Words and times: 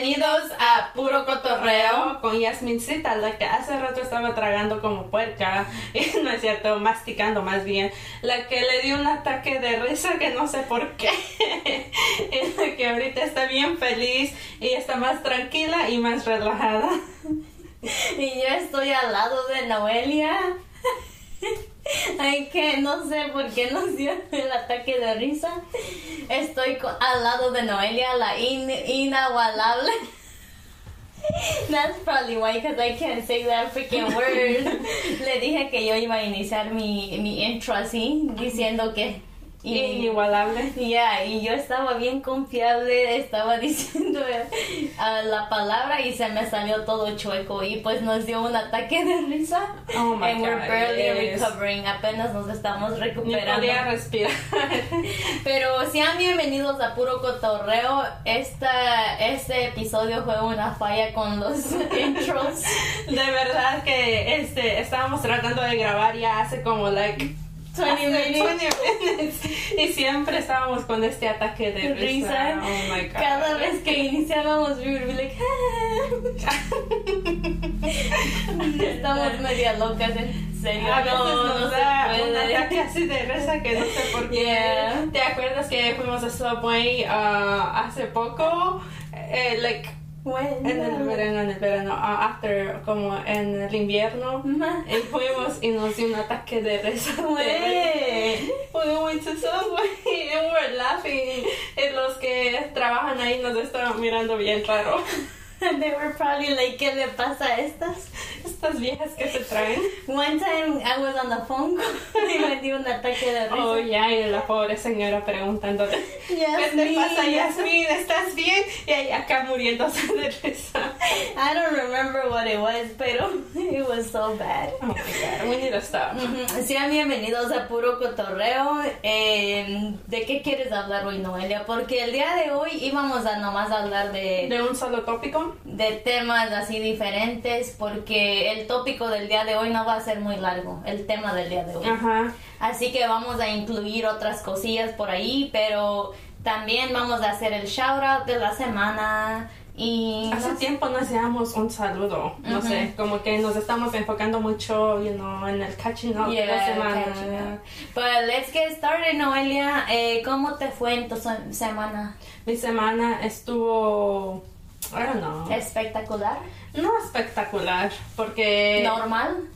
Bienvenidos 0.00 0.52
a 0.60 0.92
Puro 0.94 1.26
Cotorreo 1.26 2.20
con 2.20 2.38
Yasmincita, 2.38 3.16
la 3.16 3.36
que 3.36 3.44
hace 3.44 3.76
rato 3.80 4.00
estaba 4.00 4.32
tragando 4.32 4.80
como 4.80 5.10
puerca, 5.10 5.66
y 5.92 6.22
no 6.22 6.30
es 6.30 6.40
cierto, 6.40 6.78
masticando 6.78 7.42
más 7.42 7.64
bien, 7.64 7.90
la 8.22 8.46
que 8.46 8.60
le 8.60 8.82
dio 8.82 8.94
un 8.94 9.08
ataque 9.08 9.58
de 9.58 9.80
risa 9.80 10.16
que 10.20 10.30
no 10.30 10.46
sé 10.46 10.58
por 10.58 10.92
qué, 10.92 11.10
y 12.30 12.60
la 12.60 12.76
que 12.76 12.88
ahorita 12.88 13.24
está 13.24 13.46
bien 13.46 13.76
feliz 13.76 14.32
y 14.60 14.68
está 14.68 14.94
más 14.94 15.20
tranquila 15.24 15.90
y 15.90 15.98
más 15.98 16.24
relajada. 16.24 16.90
Y 18.16 18.40
yo 18.40 18.54
estoy 18.56 18.92
al 18.92 19.10
lado 19.10 19.48
de 19.48 19.66
Noelia. 19.66 20.38
Ay, 22.18 22.48
que 22.52 22.78
no 22.78 23.08
sé 23.08 23.28
por 23.32 23.48
qué 23.50 23.70
nos 23.70 23.96
dio 23.96 24.12
el 24.30 24.52
ataque 24.52 24.98
de 24.98 25.14
risa. 25.14 25.62
Estoy 26.28 26.78
al 27.00 27.24
lado 27.24 27.50
de 27.50 27.62
Noelia, 27.62 28.14
la 28.16 28.38
in 28.38 28.70
inagualable. 28.70 29.92
That's 31.70 31.98
probably 32.00 32.36
why, 32.36 32.54
because 32.54 32.78
I 32.78 32.92
can't 32.96 33.24
say 33.26 33.44
that 33.44 33.72
freaking 33.72 34.14
word. 34.14 34.64
Le 35.20 35.40
dije 35.40 35.70
que 35.70 35.86
yo 35.86 35.94
iba 35.94 36.14
a 36.14 36.24
iniciar 36.24 36.72
mi, 36.72 37.18
mi 37.20 37.44
intro 37.44 37.74
así, 37.74 38.28
diciendo 38.36 38.94
que... 38.94 39.20
Inigualable. 39.76 40.72
Ya, 40.88 41.24
y 41.24 41.42
yo 41.42 41.52
estaba 41.52 41.94
bien 41.94 42.20
confiable, 42.20 43.16
estaba 43.16 43.58
diciendo 43.58 44.20
ah, 44.98 45.22
la 45.22 45.48
palabra 45.48 46.00
y 46.00 46.14
se 46.14 46.28
me 46.28 46.48
salió 46.48 46.84
todo 46.84 47.14
chueco 47.16 47.62
y 47.62 47.76
pues 47.76 48.00
nos 48.02 48.24
dio 48.26 48.42
un 48.42 48.54
ataque 48.56 49.04
de 49.04 49.20
risa. 49.22 49.74
Oh 49.96 50.16
my 50.16 50.30
and 50.30 50.42
we're 50.42 50.58
God, 50.58 50.68
barely 50.68 51.02
yes. 51.02 51.40
recovering, 51.40 51.86
apenas 51.86 52.32
nos 52.32 52.48
estamos 52.48 52.92
Ni 52.92 53.00
recuperando. 53.00 53.54
podía 53.56 53.84
respirar. 53.84 54.32
Pero 55.44 55.90
sean 55.90 56.16
bienvenidos 56.16 56.80
a 56.80 56.94
Puro 56.94 57.20
Cotorreo. 57.20 58.04
Esta, 58.24 59.18
este 59.18 59.66
episodio 59.66 60.24
fue 60.24 60.40
una 60.42 60.74
falla 60.74 61.12
con 61.12 61.38
los 61.40 61.72
intros. 61.98 62.62
De 63.08 63.30
verdad 63.30 63.82
que 63.82 64.40
este 64.40 64.80
estábamos 64.80 65.22
tratando 65.22 65.62
de 65.62 65.76
grabar 65.76 66.16
ya 66.16 66.40
hace 66.40 66.62
como 66.62 66.88
like 66.90 67.34
20 67.78 68.02
hace 68.02 68.10
minutes. 68.10 68.60
20 68.60 69.16
minutes. 69.16 69.38
y 69.78 69.88
siempre 69.92 70.38
estábamos 70.38 70.84
con 70.84 71.02
este 71.04 71.28
ataque 71.28 71.72
de 71.72 71.94
risa. 71.94 72.28
Risa. 72.28 72.62
Oh 72.62 72.94
my 72.94 73.02
god. 73.08 73.12
Cada 73.12 73.54
vez 73.56 73.82
que 73.82 73.98
iniciábamos, 73.98 74.78
we 74.78 74.92
would 74.92 75.06
be 75.06 75.14
like, 75.14 75.36
Estamos 78.80 79.40
media 79.40 79.74
locas, 79.74 80.10
en 80.16 80.60
serio. 80.60 80.92
A 80.92 81.02
veces 81.02 81.18
no, 81.18 81.44
nos 81.44 81.60
no 81.60 81.70
da 81.70 82.16
se 82.16 82.22
un 82.22 82.36
ataque 82.36 82.80
así 82.80 83.06
de 83.06 83.22
risa 83.22 83.62
que 83.62 83.78
no 83.78 83.84
sé 83.84 84.00
por 84.12 84.30
qué. 84.30 84.44
Yeah. 84.44 85.06
¿Te 85.12 85.22
acuerdas 85.22 85.68
que 85.68 85.94
fuimos 85.94 86.22
a 86.22 86.30
Subway 86.30 87.04
ah, 87.08 87.84
hace 87.86 88.06
poco? 88.06 88.80
Eh, 89.12 89.58
like, 89.60 89.88
When- 90.24 90.66
en 90.66 90.80
el 90.80 91.04
verano, 91.04 91.40
en 91.40 91.50
el 91.50 91.58
verano, 91.58 91.94
ah, 91.96 92.26
after, 92.34 92.80
como 92.84 93.16
en 93.24 93.62
el 93.62 93.74
invierno. 93.74 94.42
Ajá. 94.44 94.84
Y 94.88 94.96
fuimos 95.02 95.58
y 95.62 95.68
nos 95.68 95.96
dio 95.96 96.06
un 96.08 96.16
ataque 96.16 96.60
de 96.60 96.78
risa. 96.82 97.12
We 97.26 98.98
went 99.02 99.24
to 99.24 99.34
Subway 99.36 100.30
and 100.34 100.52
we're 100.52 100.76
laughing. 100.76 101.44
Y 101.76 101.94
los 101.94 102.16
que 102.18 102.70
trabajan 102.74 103.20
ahí 103.20 103.40
nos 103.42 103.56
estaban 103.56 104.00
mirando 104.00 104.36
bien 104.36 104.62
raro. 104.66 105.02
They 105.60 105.90
were 105.92 106.14
probably 106.16 106.54
like, 106.54 106.76
¿qué 106.76 106.94
le 106.94 107.08
pasa 107.08 107.46
a 107.46 107.56
estas? 107.60 108.08
Estas 108.48 108.80
viejas 108.80 109.10
que 109.16 109.28
se 109.28 109.40
traen. 109.40 109.80
One 110.06 110.38
time 110.38 110.80
I 110.82 111.00
was 111.00 111.14
on 111.22 111.28
the 111.30 111.44
phone 111.46 111.76
y 112.34 112.38
me 112.38 112.56
dio 112.60 112.76
un 112.76 112.86
ataque 112.86 113.32
de 113.32 113.48
risa. 113.48 113.64
Oh, 113.64 113.78
ya, 113.78 114.10
y 114.12 114.24
la 114.30 114.46
pobre 114.46 114.76
señora 114.76 115.24
preguntándole. 115.24 115.98
¿Qué 116.26 116.36
te 116.74 116.94
pasa, 116.94 117.26
Yasmin? 117.26 117.84
¿Estás 117.86 118.34
bien? 118.34 118.62
Y 118.86 118.90
ahí 118.92 119.10
acá 119.12 119.44
muriéndose 119.48 120.06
de 120.14 120.30
risa. 120.42 120.92
I 121.36 121.54
don't 121.54 121.76
remember 121.76 122.28
what 122.30 122.46
it 122.46 122.58
was, 122.58 122.88
pero 122.96 123.30
it 123.54 123.86
was 123.88 124.10
so 124.10 124.34
bad. 124.36 124.70
Oh 124.82 124.86
my 124.86 124.94
god, 124.94 125.48
we 125.48 125.56
need 125.56 125.72
to 125.72 125.80
stop. 125.80 126.14
Ujú. 126.16 126.64
Sean 126.66 126.90
bienvenidos 126.90 127.52
a 127.52 127.68
Puro 127.68 127.98
Cotorreo. 127.98 128.80
Eh, 129.02 129.94
¿De 130.06 130.24
qué 130.26 130.42
quieres 130.42 130.72
hablar 130.72 131.06
hoy, 131.06 131.18
Noelia? 131.18 131.64
Porque 131.66 132.04
el 132.04 132.12
día 132.12 132.34
de 132.36 132.50
hoy 132.52 132.70
íbamos 132.82 133.24
a 133.26 133.38
nomás 133.38 133.70
hablar 133.70 134.12
de, 134.12 134.46
¿De 134.48 134.62
un 134.62 134.74
solo 134.74 135.02
tópico? 135.02 135.56
de 135.64 135.92
temas 135.92 136.50
así 136.52 136.78
diferentes, 136.78 137.74
porque 137.78 138.37
el 138.46 138.66
tópico 138.66 139.08
del 139.08 139.28
día 139.28 139.44
de 139.44 139.56
hoy 139.56 139.70
no 139.70 139.84
va 139.84 139.94
a 139.96 140.00
ser 140.00 140.20
muy 140.20 140.36
largo, 140.36 140.80
el 140.86 141.06
tema 141.06 141.34
del 141.34 141.48
día 141.50 141.64
de 141.64 141.76
hoy. 141.76 141.86
Ajá. 141.86 142.32
Así 142.60 142.92
que 142.92 143.06
vamos 143.06 143.40
a 143.40 143.48
incluir 143.48 144.06
otras 144.06 144.42
cosillas 144.42 144.92
por 144.92 145.10
ahí, 145.10 145.50
pero 145.52 146.12
también 146.42 146.92
vamos 146.92 147.20
a 147.22 147.30
hacer 147.30 147.52
el 147.52 147.66
shout 147.66 148.02
out 148.02 148.24
de 148.26 148.38
la 148.38 148.52
semana. 148.54 149.50
Y 149.80 150.28
Hace 150.34 150.56
tiempo 150.56 150.88
no 150.88 150.98
hacíamos 150.98 151.54
un 151.54 151.70
saludo, 151.70 152.34
no 152.42 152.60
sé, 152.60 152.94
como 152.96 153.22
que 153.22 153.38
nos 153.38 153.54
estamos 153.54 153.94
enfocando 153.94 154.40
mucho, 154.40 155.00
you 155.04 155.12
know, 155.12 155.46
en 155.46 155.62
el 155.62 155.76
catching 155.76 156.18
up 156.18 156.30
de 156.30 156.44
la 156.46 156.66
semana. 156.66 157.58
But 157.94 158.26
let's 158.26 158.50
get 158.52 158.72
started, 158.76 159.14
Noelia. 159.14 159.84
Eh, 159.88 160.20
¿Cómo 160.24 160.54
te 160.54 160.66
fue 160.72 160.94
en 160.94 161.08
tu 161.08 161.14
se- 161.16 161.52
semana? 161.54 162.16
Mi 162.44 162.56
semana 162.56 163.24
estuvo, 163.24 164.42
I 164.92 165.02
don't 165.04 165.20
know, 165.20 165.52
¿Espectacular? 165.52 166.38
No 166.82 166.90
espectacular, 167.04 167.90
porque 168.16 168.82
¿Normal? 168.84 169.48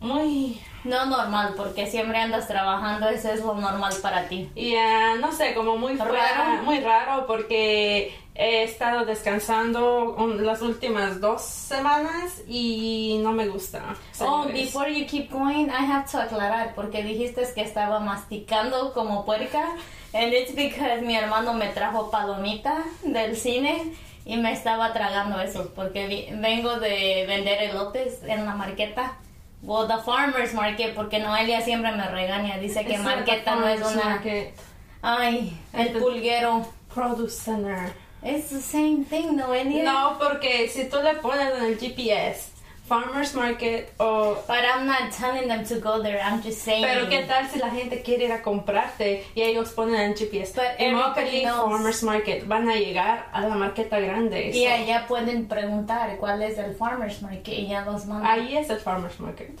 muy, 0.00 0.60
No 0.84 1.04
normal, 1.06 1.54
porque 1.56 1.86
siempre 1.86 2.18
andas 2.18 2.48
trabajando, 2.48 3.08
eso 3.08 3.30
es 3.30 3.40
lo 3.40 3.54
normal 3.54 3.92
para 4.02 4.28
ti. 4.28 4.50
y 4.54 4.74
ah, 4.76 5.14
no 5.20 5.30
sé, 5.32 5.52
como 5.54 5.76
muy 5.76 5.96
¿Raro? 5.96 6.10
fuera, 6.10 6.62
muy 6.64 6.80
raro, 6.80 7.26
porque 7.26 8.14
he 8.34 8.62
estado 8.62 9.04
descansando 9.04 10.16
las 10.40 10.62
últimas 10.62 11.20
dos 11.20 11.42
semanas 11.42 12.40
y 12.48 13.20
no 13.22 13.32
me 13.32 13.48
gusta. 13.48 13.82
Oh, 14.20 14.46
before 14.46 14.88
you 14.90 15.04
keep 15.06 15.30
going, 15.30 15.66
I 15.68 15.84
have 15.84 16.10
to 16.12 16.18
aclarar, 16.18 16.74
porque 16.74 17.02
dijiste 17.02 17.42
que 17.54 17.60
estaba 17.60 18.00
masticando 18.00 18.94
como 18.94 19.26
puerca, 19.26 19.74
and 20.14 20.32
it's 20.32 20.54
because 20.54 21.02
mi 21.02 21.14
hermano 21.14 21.52
me 21.52 21.68
trajo 21.68 22.10
palomita 22.10 22.84
del 23.02 23.36
cine 23.36 23.92
y 24.24 24.36
me 24.36 24.52
estaba 24.52 24.92
tragando 24.92 25.40
eso, 25.40 25.72
porque 25.74 26.06
vi- 26.06 26.28
vengo 26.32 26.78
de 26.78 27.24
vender 27.26 27.62
elotes 27.62 28.22
en 28.24 28.44
la 28.46 28.54
marqueta. 28.54 29.16
Well, 29.62 29.86
the 29.88 30.02
farmer's 30.02 30.54
market, 30.54 30.94
porque 30.94 31.18
Noelia 31.18 31.60
siempre 31.60 31.92
me 31.92 32.06
regaña, 32.08 32.58
dice 32.58 32.84
que 32.84 32.96
marqueta 32.98 33.56
no 33.56 33.68
es 33.68 33.80
una... 33.82 34.04
market, 34.04 34.54
Ay, 35.02 35.56
el 35.72 35.80
Entonces- 35.88 36.02
pulguero. 36.02 36.66
Produce 36.94 37.36
Center. 37.44 37.92
It's 38.22 38.50
the 38.50 38.60
same 38.60 39.04
thing, 39.08 39.36
Noelia. 39.36 39.84
No, 39.84 40.18
porque 40.18 40.68
si 40.68 40.88
tú 40.90 40.96
le 41.02 41.14
pones 41.14 41.54
en 41.56 41.64
el 41.64 41.78
GPS 41.78 42.49
Farmers 42.90 43.34
Market 43.36 43.92
o... 44.00 44.34
But 44.48 44.64
I'm 44.64 44.84
not 44.84 45.12
telling 45.16 45.46
them 45.46 45.64
to 45.66 45.76
go 45.78 46.02
there, 46.02 46.20
I'm 46.20 46.42
just 46.42 46.62
saying. 46.62 46.82
Pero 46.82 47.08
qué 47.08 47.24
tal 47.24 47.48
si 47.48 47.60
la 47.60 47.70
gente 47.70 48.02
quiere 48.02 48.24
ir 48.24 48.32
a 48.32 48.42
comprarte 48.42 49.24
y 49.36 49.42
ellos 49.42 49.70
ponen 49.70 49.94
en 50.00 50.14
GPS 50.14 50.54
But 50.56 50.64
everybody 50.76 50.90
Immokalee 50.90 51.42
knows. 51.44 51.70
Farmers 51.70 52.02
Market 52.02 52.48
van 52.48 52.68
a 52.68 52.74
llegar 52.74 53.28
a 53.32 53.42
la 53.46 53.54
marqueta 53.54 54.00
grande. 54.00 54.50
Y 54.52 54.64
so- 54.64 54.72
allá 54.74 55.06
pueden 55.06 55.46
preguntar 55.46 56.16
cuál 56.18 56.42
es 56.42 56.58
el 56.58 56.74
farmer's 56.74 57.22
market 57.22 57.54
y 57.56 57.68
ya 57.68 57.84
los 57.84 58.06
mandan. 58.06 58.26
Ahí 58.28 58.56
es 58.56 58.68
el 58.70 58.78
Farmers 58.78 59.20
Market. 59.20 59.50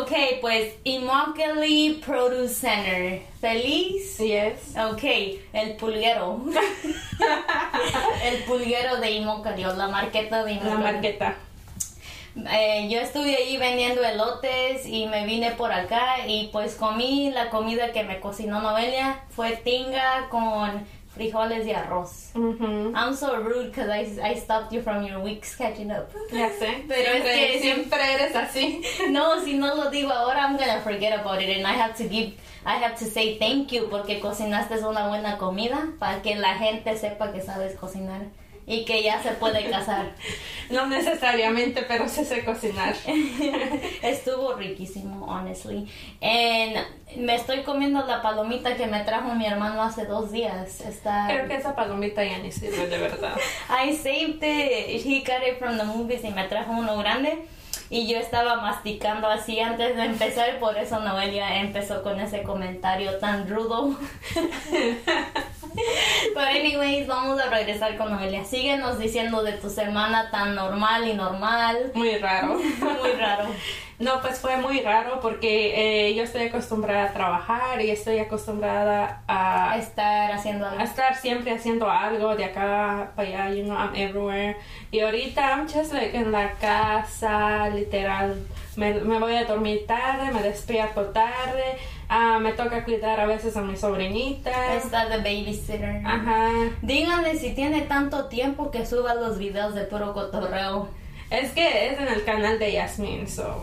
Ok, 0.00 0.12
pues 0.40 0.74
Immokalee 0.84 2.00
Produce 2.04 2.54
Center. 2.54 3.20
¿Feliz? 3.40 4.16
Yes. 4.18 4.74
Ok, 4.76 5.02
el 5.52 5.76
pulguero. 5.76 6.40
el 8.24 8.42
pulguero 8.44 8.96
de 8.96 9.10
Immokalee, 9.12 9.64
la 9.76 9.88
marqueta 9.88 10.44
de 10.44 10.54
La 10.54 10.60
Immokalee. 10.60 10.92
marqueta. 10.92 11.34
Eh, 12.50 12.88
yo 12.88 13.00
estuve 13.00 13.36
ahí 13.36 13.56
vendiendo 13.56 14.02
elotes 14.04 14.86
y 14.86 15.06
me 15.06 15.26
vine 15.26 15.52
por 15.52 15.72
acá 15.72 16.26
y 16.26 16.48
pues 16.52 16.74
comí 16.76 17.30
la 17.30 17.50
comida 17.50 17.92
que 17.92 18.04
me 18.04 18.20
cocinó 18.20 18.60
Noelia. 18.60 19.24
Fue 19.30 19.56
tinga 19.56 20.28
con 20.30 20.86
frijoles 21.14 21.66
y 21.66 21.72
arroz. 21.72 22.30
I'm 22.34 23.14
so 23.14 23.36
rude 23.36 23.66
because 23.66 23.90
I, 23.90 24.32
I 24.32 24.34
stopped 24.36 24.72
you 24.72 24.80
from 24.80 25.04
your 25.04 25.18
weeks 25.20 25.56
catching 25.56 25.90
up. 25.90 26.08
Ya 26.32 26.50
sé. 26.50 26.84
Pero 26.86 27.12
es 27.12 27.24
que 27.24 27.58
siempre 27.60 28.14
eres 28.14 28.34
así. 28.36 28.82
No, 29.10 29.40
si 29.44 29.54
no 29.54 29.74
lo 29.74 29.90
digo 29.90 30.12
ahora, 30.12 30.42
I'm 30.46 30.56
gonna 30.56 30.80
forget 30.80 31.12
about 31.12 31.42
it 31.42 31.56
and 31.56 31.66
I 31.66 31.72
have 31.72 31.94
to 31.96 32.08
give, 32.08 32.34
I 32.64 32.76
have 32.76 32.96
to 33.00 33.06
say 33.06 33.38
thank 33.38 33.72
you 33.72 33.88
porque 33.90 34.20
cocinaste 34.20 34.78
una 34.86 35.08
buena 35.08 35.36
comida 35.36 35.88
para 35.98 36.22
que 36.22 36.36
la 36.36 36.54
gente 36.54 36.96
sepa 36.96 37.32
que 37.32 37.40
sabes 37.40 37.74
cocinar 37.74 38.22
y 38.70 38.84
que 38.84 39.02
ya 39.02 39.20
se 39.22 39.30
puede 39.32 39.68
casar. 39.68 40.12
No 40.70 40.86
necesariamente, 40.86 41.82
pero 41.82 42.08
sí 42.08 42.24
sé 42.24 42.44
cocinar. 42.44 42.94
Estuvo 44.02 44.54
riquísimo, 44.54 45.26
honestly. 45.26 45.88
And 46.22 46.86
me 47.16 47.34
estoy 47.34 47.64
comiendo 47.64 48.06
la 48.06 48.22
palomita 48.22 48.76
que 48.76 48.86
me 48.86 49.00
trajo 49.00 49.34
mi 49.34 49.46
hermano 49.46 49.82
hace 49.82 50.04
dos 50.04 50.30
días. 50.30 50.80
Está. 50.82 51.26
Creo 51.28 51.48
que 51.48 51.56
esa 51.56 51.74
palomita 51.74 52.22
ya 52.22 52.38
ni 52.38 52.52
sirve 52.52 52.86
de 52.86 52.98
verdad. 52.98 53.36
I 53.68 53.96
saved 53.96 54.44
it. 54.44 55.04
He 55.04 55.24
got 55.26 55.42
it 55.44 55.58
from 55.58 55.76
the 55.76 55.82
movies 55.82 56.22
y 56.22 56.30
me 56.30 56.44
trajo 56.44 56.70
uno 56.70 56.96
grande. 56.98 57.48
Y 57.92 58.06
yo 58.06 58.18
estaba 58.18 58.60
masticando 58.60 59.26
así 59.26 59.58
antes 59.58 59.96
de 59.96 60.04
empezar, 60.04 60.60
por 60.60 60.78
eso 60.78 61.00
Noelia 61.00 61.56
empezó 61.58 62.04
con 62.04 62.20
ese 62.20 62.44
comentario 62.44 63.18
tan 63.18 63.48
rudo. 63.48 63.96
But 66.34 66.44
anyways, 66.44 67.08
vamos 67.08 67.40
a 67.40 67.50
regresar 67.50 67.96
con 67.96 68.12
Noelia. 68.12 68.44
Síguenos 68.44 69.00
diciendo 69.00 69.42
de 69.42 69.54
tu 69.54 69.68
semana 69.68 70.30
tan 70.30 70.54
normal 70.54 71.08
y 71.08 71.14
normal. 71.14 71.90
Muy 71.94 72.16
raro. 72.18 72.54
Muy 72.80 73.12
raro. 73.18 73.46
No, 74.00 74.22
pues 74.22 74.38
fue 74.40 74.56
muy 74.56 74.80
raro 74.80 75.20
porque 75.20 76.08
eh, 76.08 76.14
yo 76.14 76.22
estoy 76.22 76.44
acostumbrada 76.44 77.10
a 77.10 77.12
trabajar 77.12 77.82
y 77.82 77.90
estoy 77.90 78.18
acostumbrada 78.18 79.22
a, 79.28 79.76
Estar 79.76 80.32
haciendo 80.32 80.64
a 80.64 80.70
algo. 80.70 80.82
estar 80.82 81.14
siempre 81.16 81.52
haciendo 81.52 81.90
algo 81.90 82.34
de 82.34 82.46
acá 82.46 83.12
para 83.14 83.28
allá, 83.28 83.54
you 83.54 83.64
know, 83.64 83.76
I'm 83.76 83.94
everywhere. 83.94 84.56
Y 84.90 85.00
ahorita 85.00 85.50
I'm 85.50 85.68
just 85.68 85.92
like 85.92 86.16
en 86.16 86.32
la 86.32 86.52
casa, 86.52 87.68
literal. 87.68 88.36
Me, 88.76 88.94
me 88.94 89.18
voy 89.18 89.34
a 89.34 89.44
dormir 89.44 89.84
tarde, 89.86 90.32
me 90.32 90.42
despierto 90.42 91.04
tarde, 91.10 91.76
ah, 92.08 92.38
me 92.40 92.52
toca 92.52 92.84
cuidar 92.86 93.20
a 93.20 93.26
veces 93.26 93.54
a 93.58 93.60
mi 93.60 93.76
sobrinita. 93.76 94.76
Está 94.76 95.10
de 95.10 95.18
babysitter. 95.18 96.00
Ajá. 96.06 96.50
Díganle 96.80 97.36
si 97.36 97.54
tiene 97.54 97.82
tanto 97.82 98.28
tiempo 98.28 98.70
que 98.70 98.86
suba 98.86 99.14
los 99.14 99.36
videos 99.36 99.74
de 99.74 99.82
puro 99.82 100.14
cotorreo. 100.14 100.88
Es 101.28 101.52
que 101.52 101.88
es 101.88 101.98
en 102.00 102.08
el 102.08 102.24
canal 102.24 102.58
de 102.58 102.72
Yasmin, 102.72 103.28
so. 103.28 103.62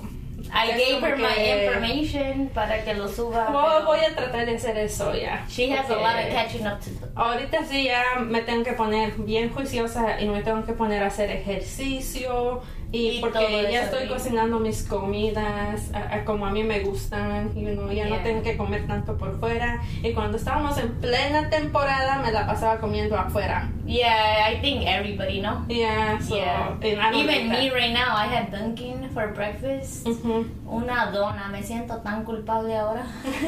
I 0.54 0.78
gave 0.78 1.01
her 1.01 1.18
my 1.18 1.36
information 1.36 2.50
para 2.54 2.84
que 2.84 2.94
lo 2.94 3.07
suba. 3.07 3.50
Voy, 3.51 3.84
voy 3.86 4.00
a 4.06 4.16
tratar 4.16 4.45
de 4.45 4.56
hacer 4.56 4.78
eso 4.78 5.13
ya. 5.13 5.45
She 5.50 5.69
has 5.72 5.89
a 5.89 5.95
lot 5.95 6.16
of 6.16 6.30
catching 6.31 6.66
up 6.68 6.80
to 6.81 6.89
do. 6.92 7.07
Ahorita 7.16 7.66
sí 7.66 7.86
ya 7.86 8.19
me 8.19 8.42
tengo 8.42 8.63
que 8.63 8.74
poner 8.74 9.13
bien 9.18 9.50
juiciosa 9.50 10.22
y 10.22 10.28
me 10.28 10.44
tengo 10.44 10.63
que 10.66 10.74
poner 10.74 11.04
a 11.04 11.07
hacer 11.07 11.31
ejercicio 11.31 12.62
y, 12.92 13.19
porque 13.19 13.68
ya 13.72 13.84
estoy 13.84 14.07
cocinando 14.07 14.60
mis 14.60 14.84
comidas 14.84 15.92
a- 15.94 16.16
a 16.16 16.24
como 16.25 16.45
a 16.45 16.51
mí 16.51 16.63
me 16.63 16.80
gustan 16.80 17.54
you 17.54 17.69
know, 17.75 17.92
ya 17.92 18.07
no 18.07 18.16
tengo 18.24 18.42
que 18.44 18.56
comer 18.56 18.88
tanto 18.88 19.18
por 19.18 19.38
fuera 19.39 19.81
y 20.01 20.13
cuando 20.13 20.38
estábamos 20.38 20.78
en 20.78 20.94
plena 21.01 21.50
temporada 21.50 22.19
me 22.19 22.31
la 22.31 22.48
pasaba 22.48 22.80
comiendo 22.80 23.18
afuera 23.18 23.69
Yeah, 23.86 24.50
I 24.51 24.60
think 24.62 24.84
everybody, 24.86 25.39
no? 25.39 25.66
yeah, 25.69 26.19
so, 26.19 26.36
yeah. 26.36 26.75
don't 26.81 27.16
Even 27.16 27.50
me 27.50 27.69
right 27.72 27.94
now, 27.94 28.16
I 28.18 28.28
had 28.28 28.51
Dunkin' 28.51 29.10
for 29.13 29.34
breakfast. 29.34 30.06
Una 30.69 31.10
dona, 31.13 31.48
me 31.50 31.63
siento 31.63 31.95
tan 32.04 32.25
culpable 32.25 32.75
ahora. 32.75 33.06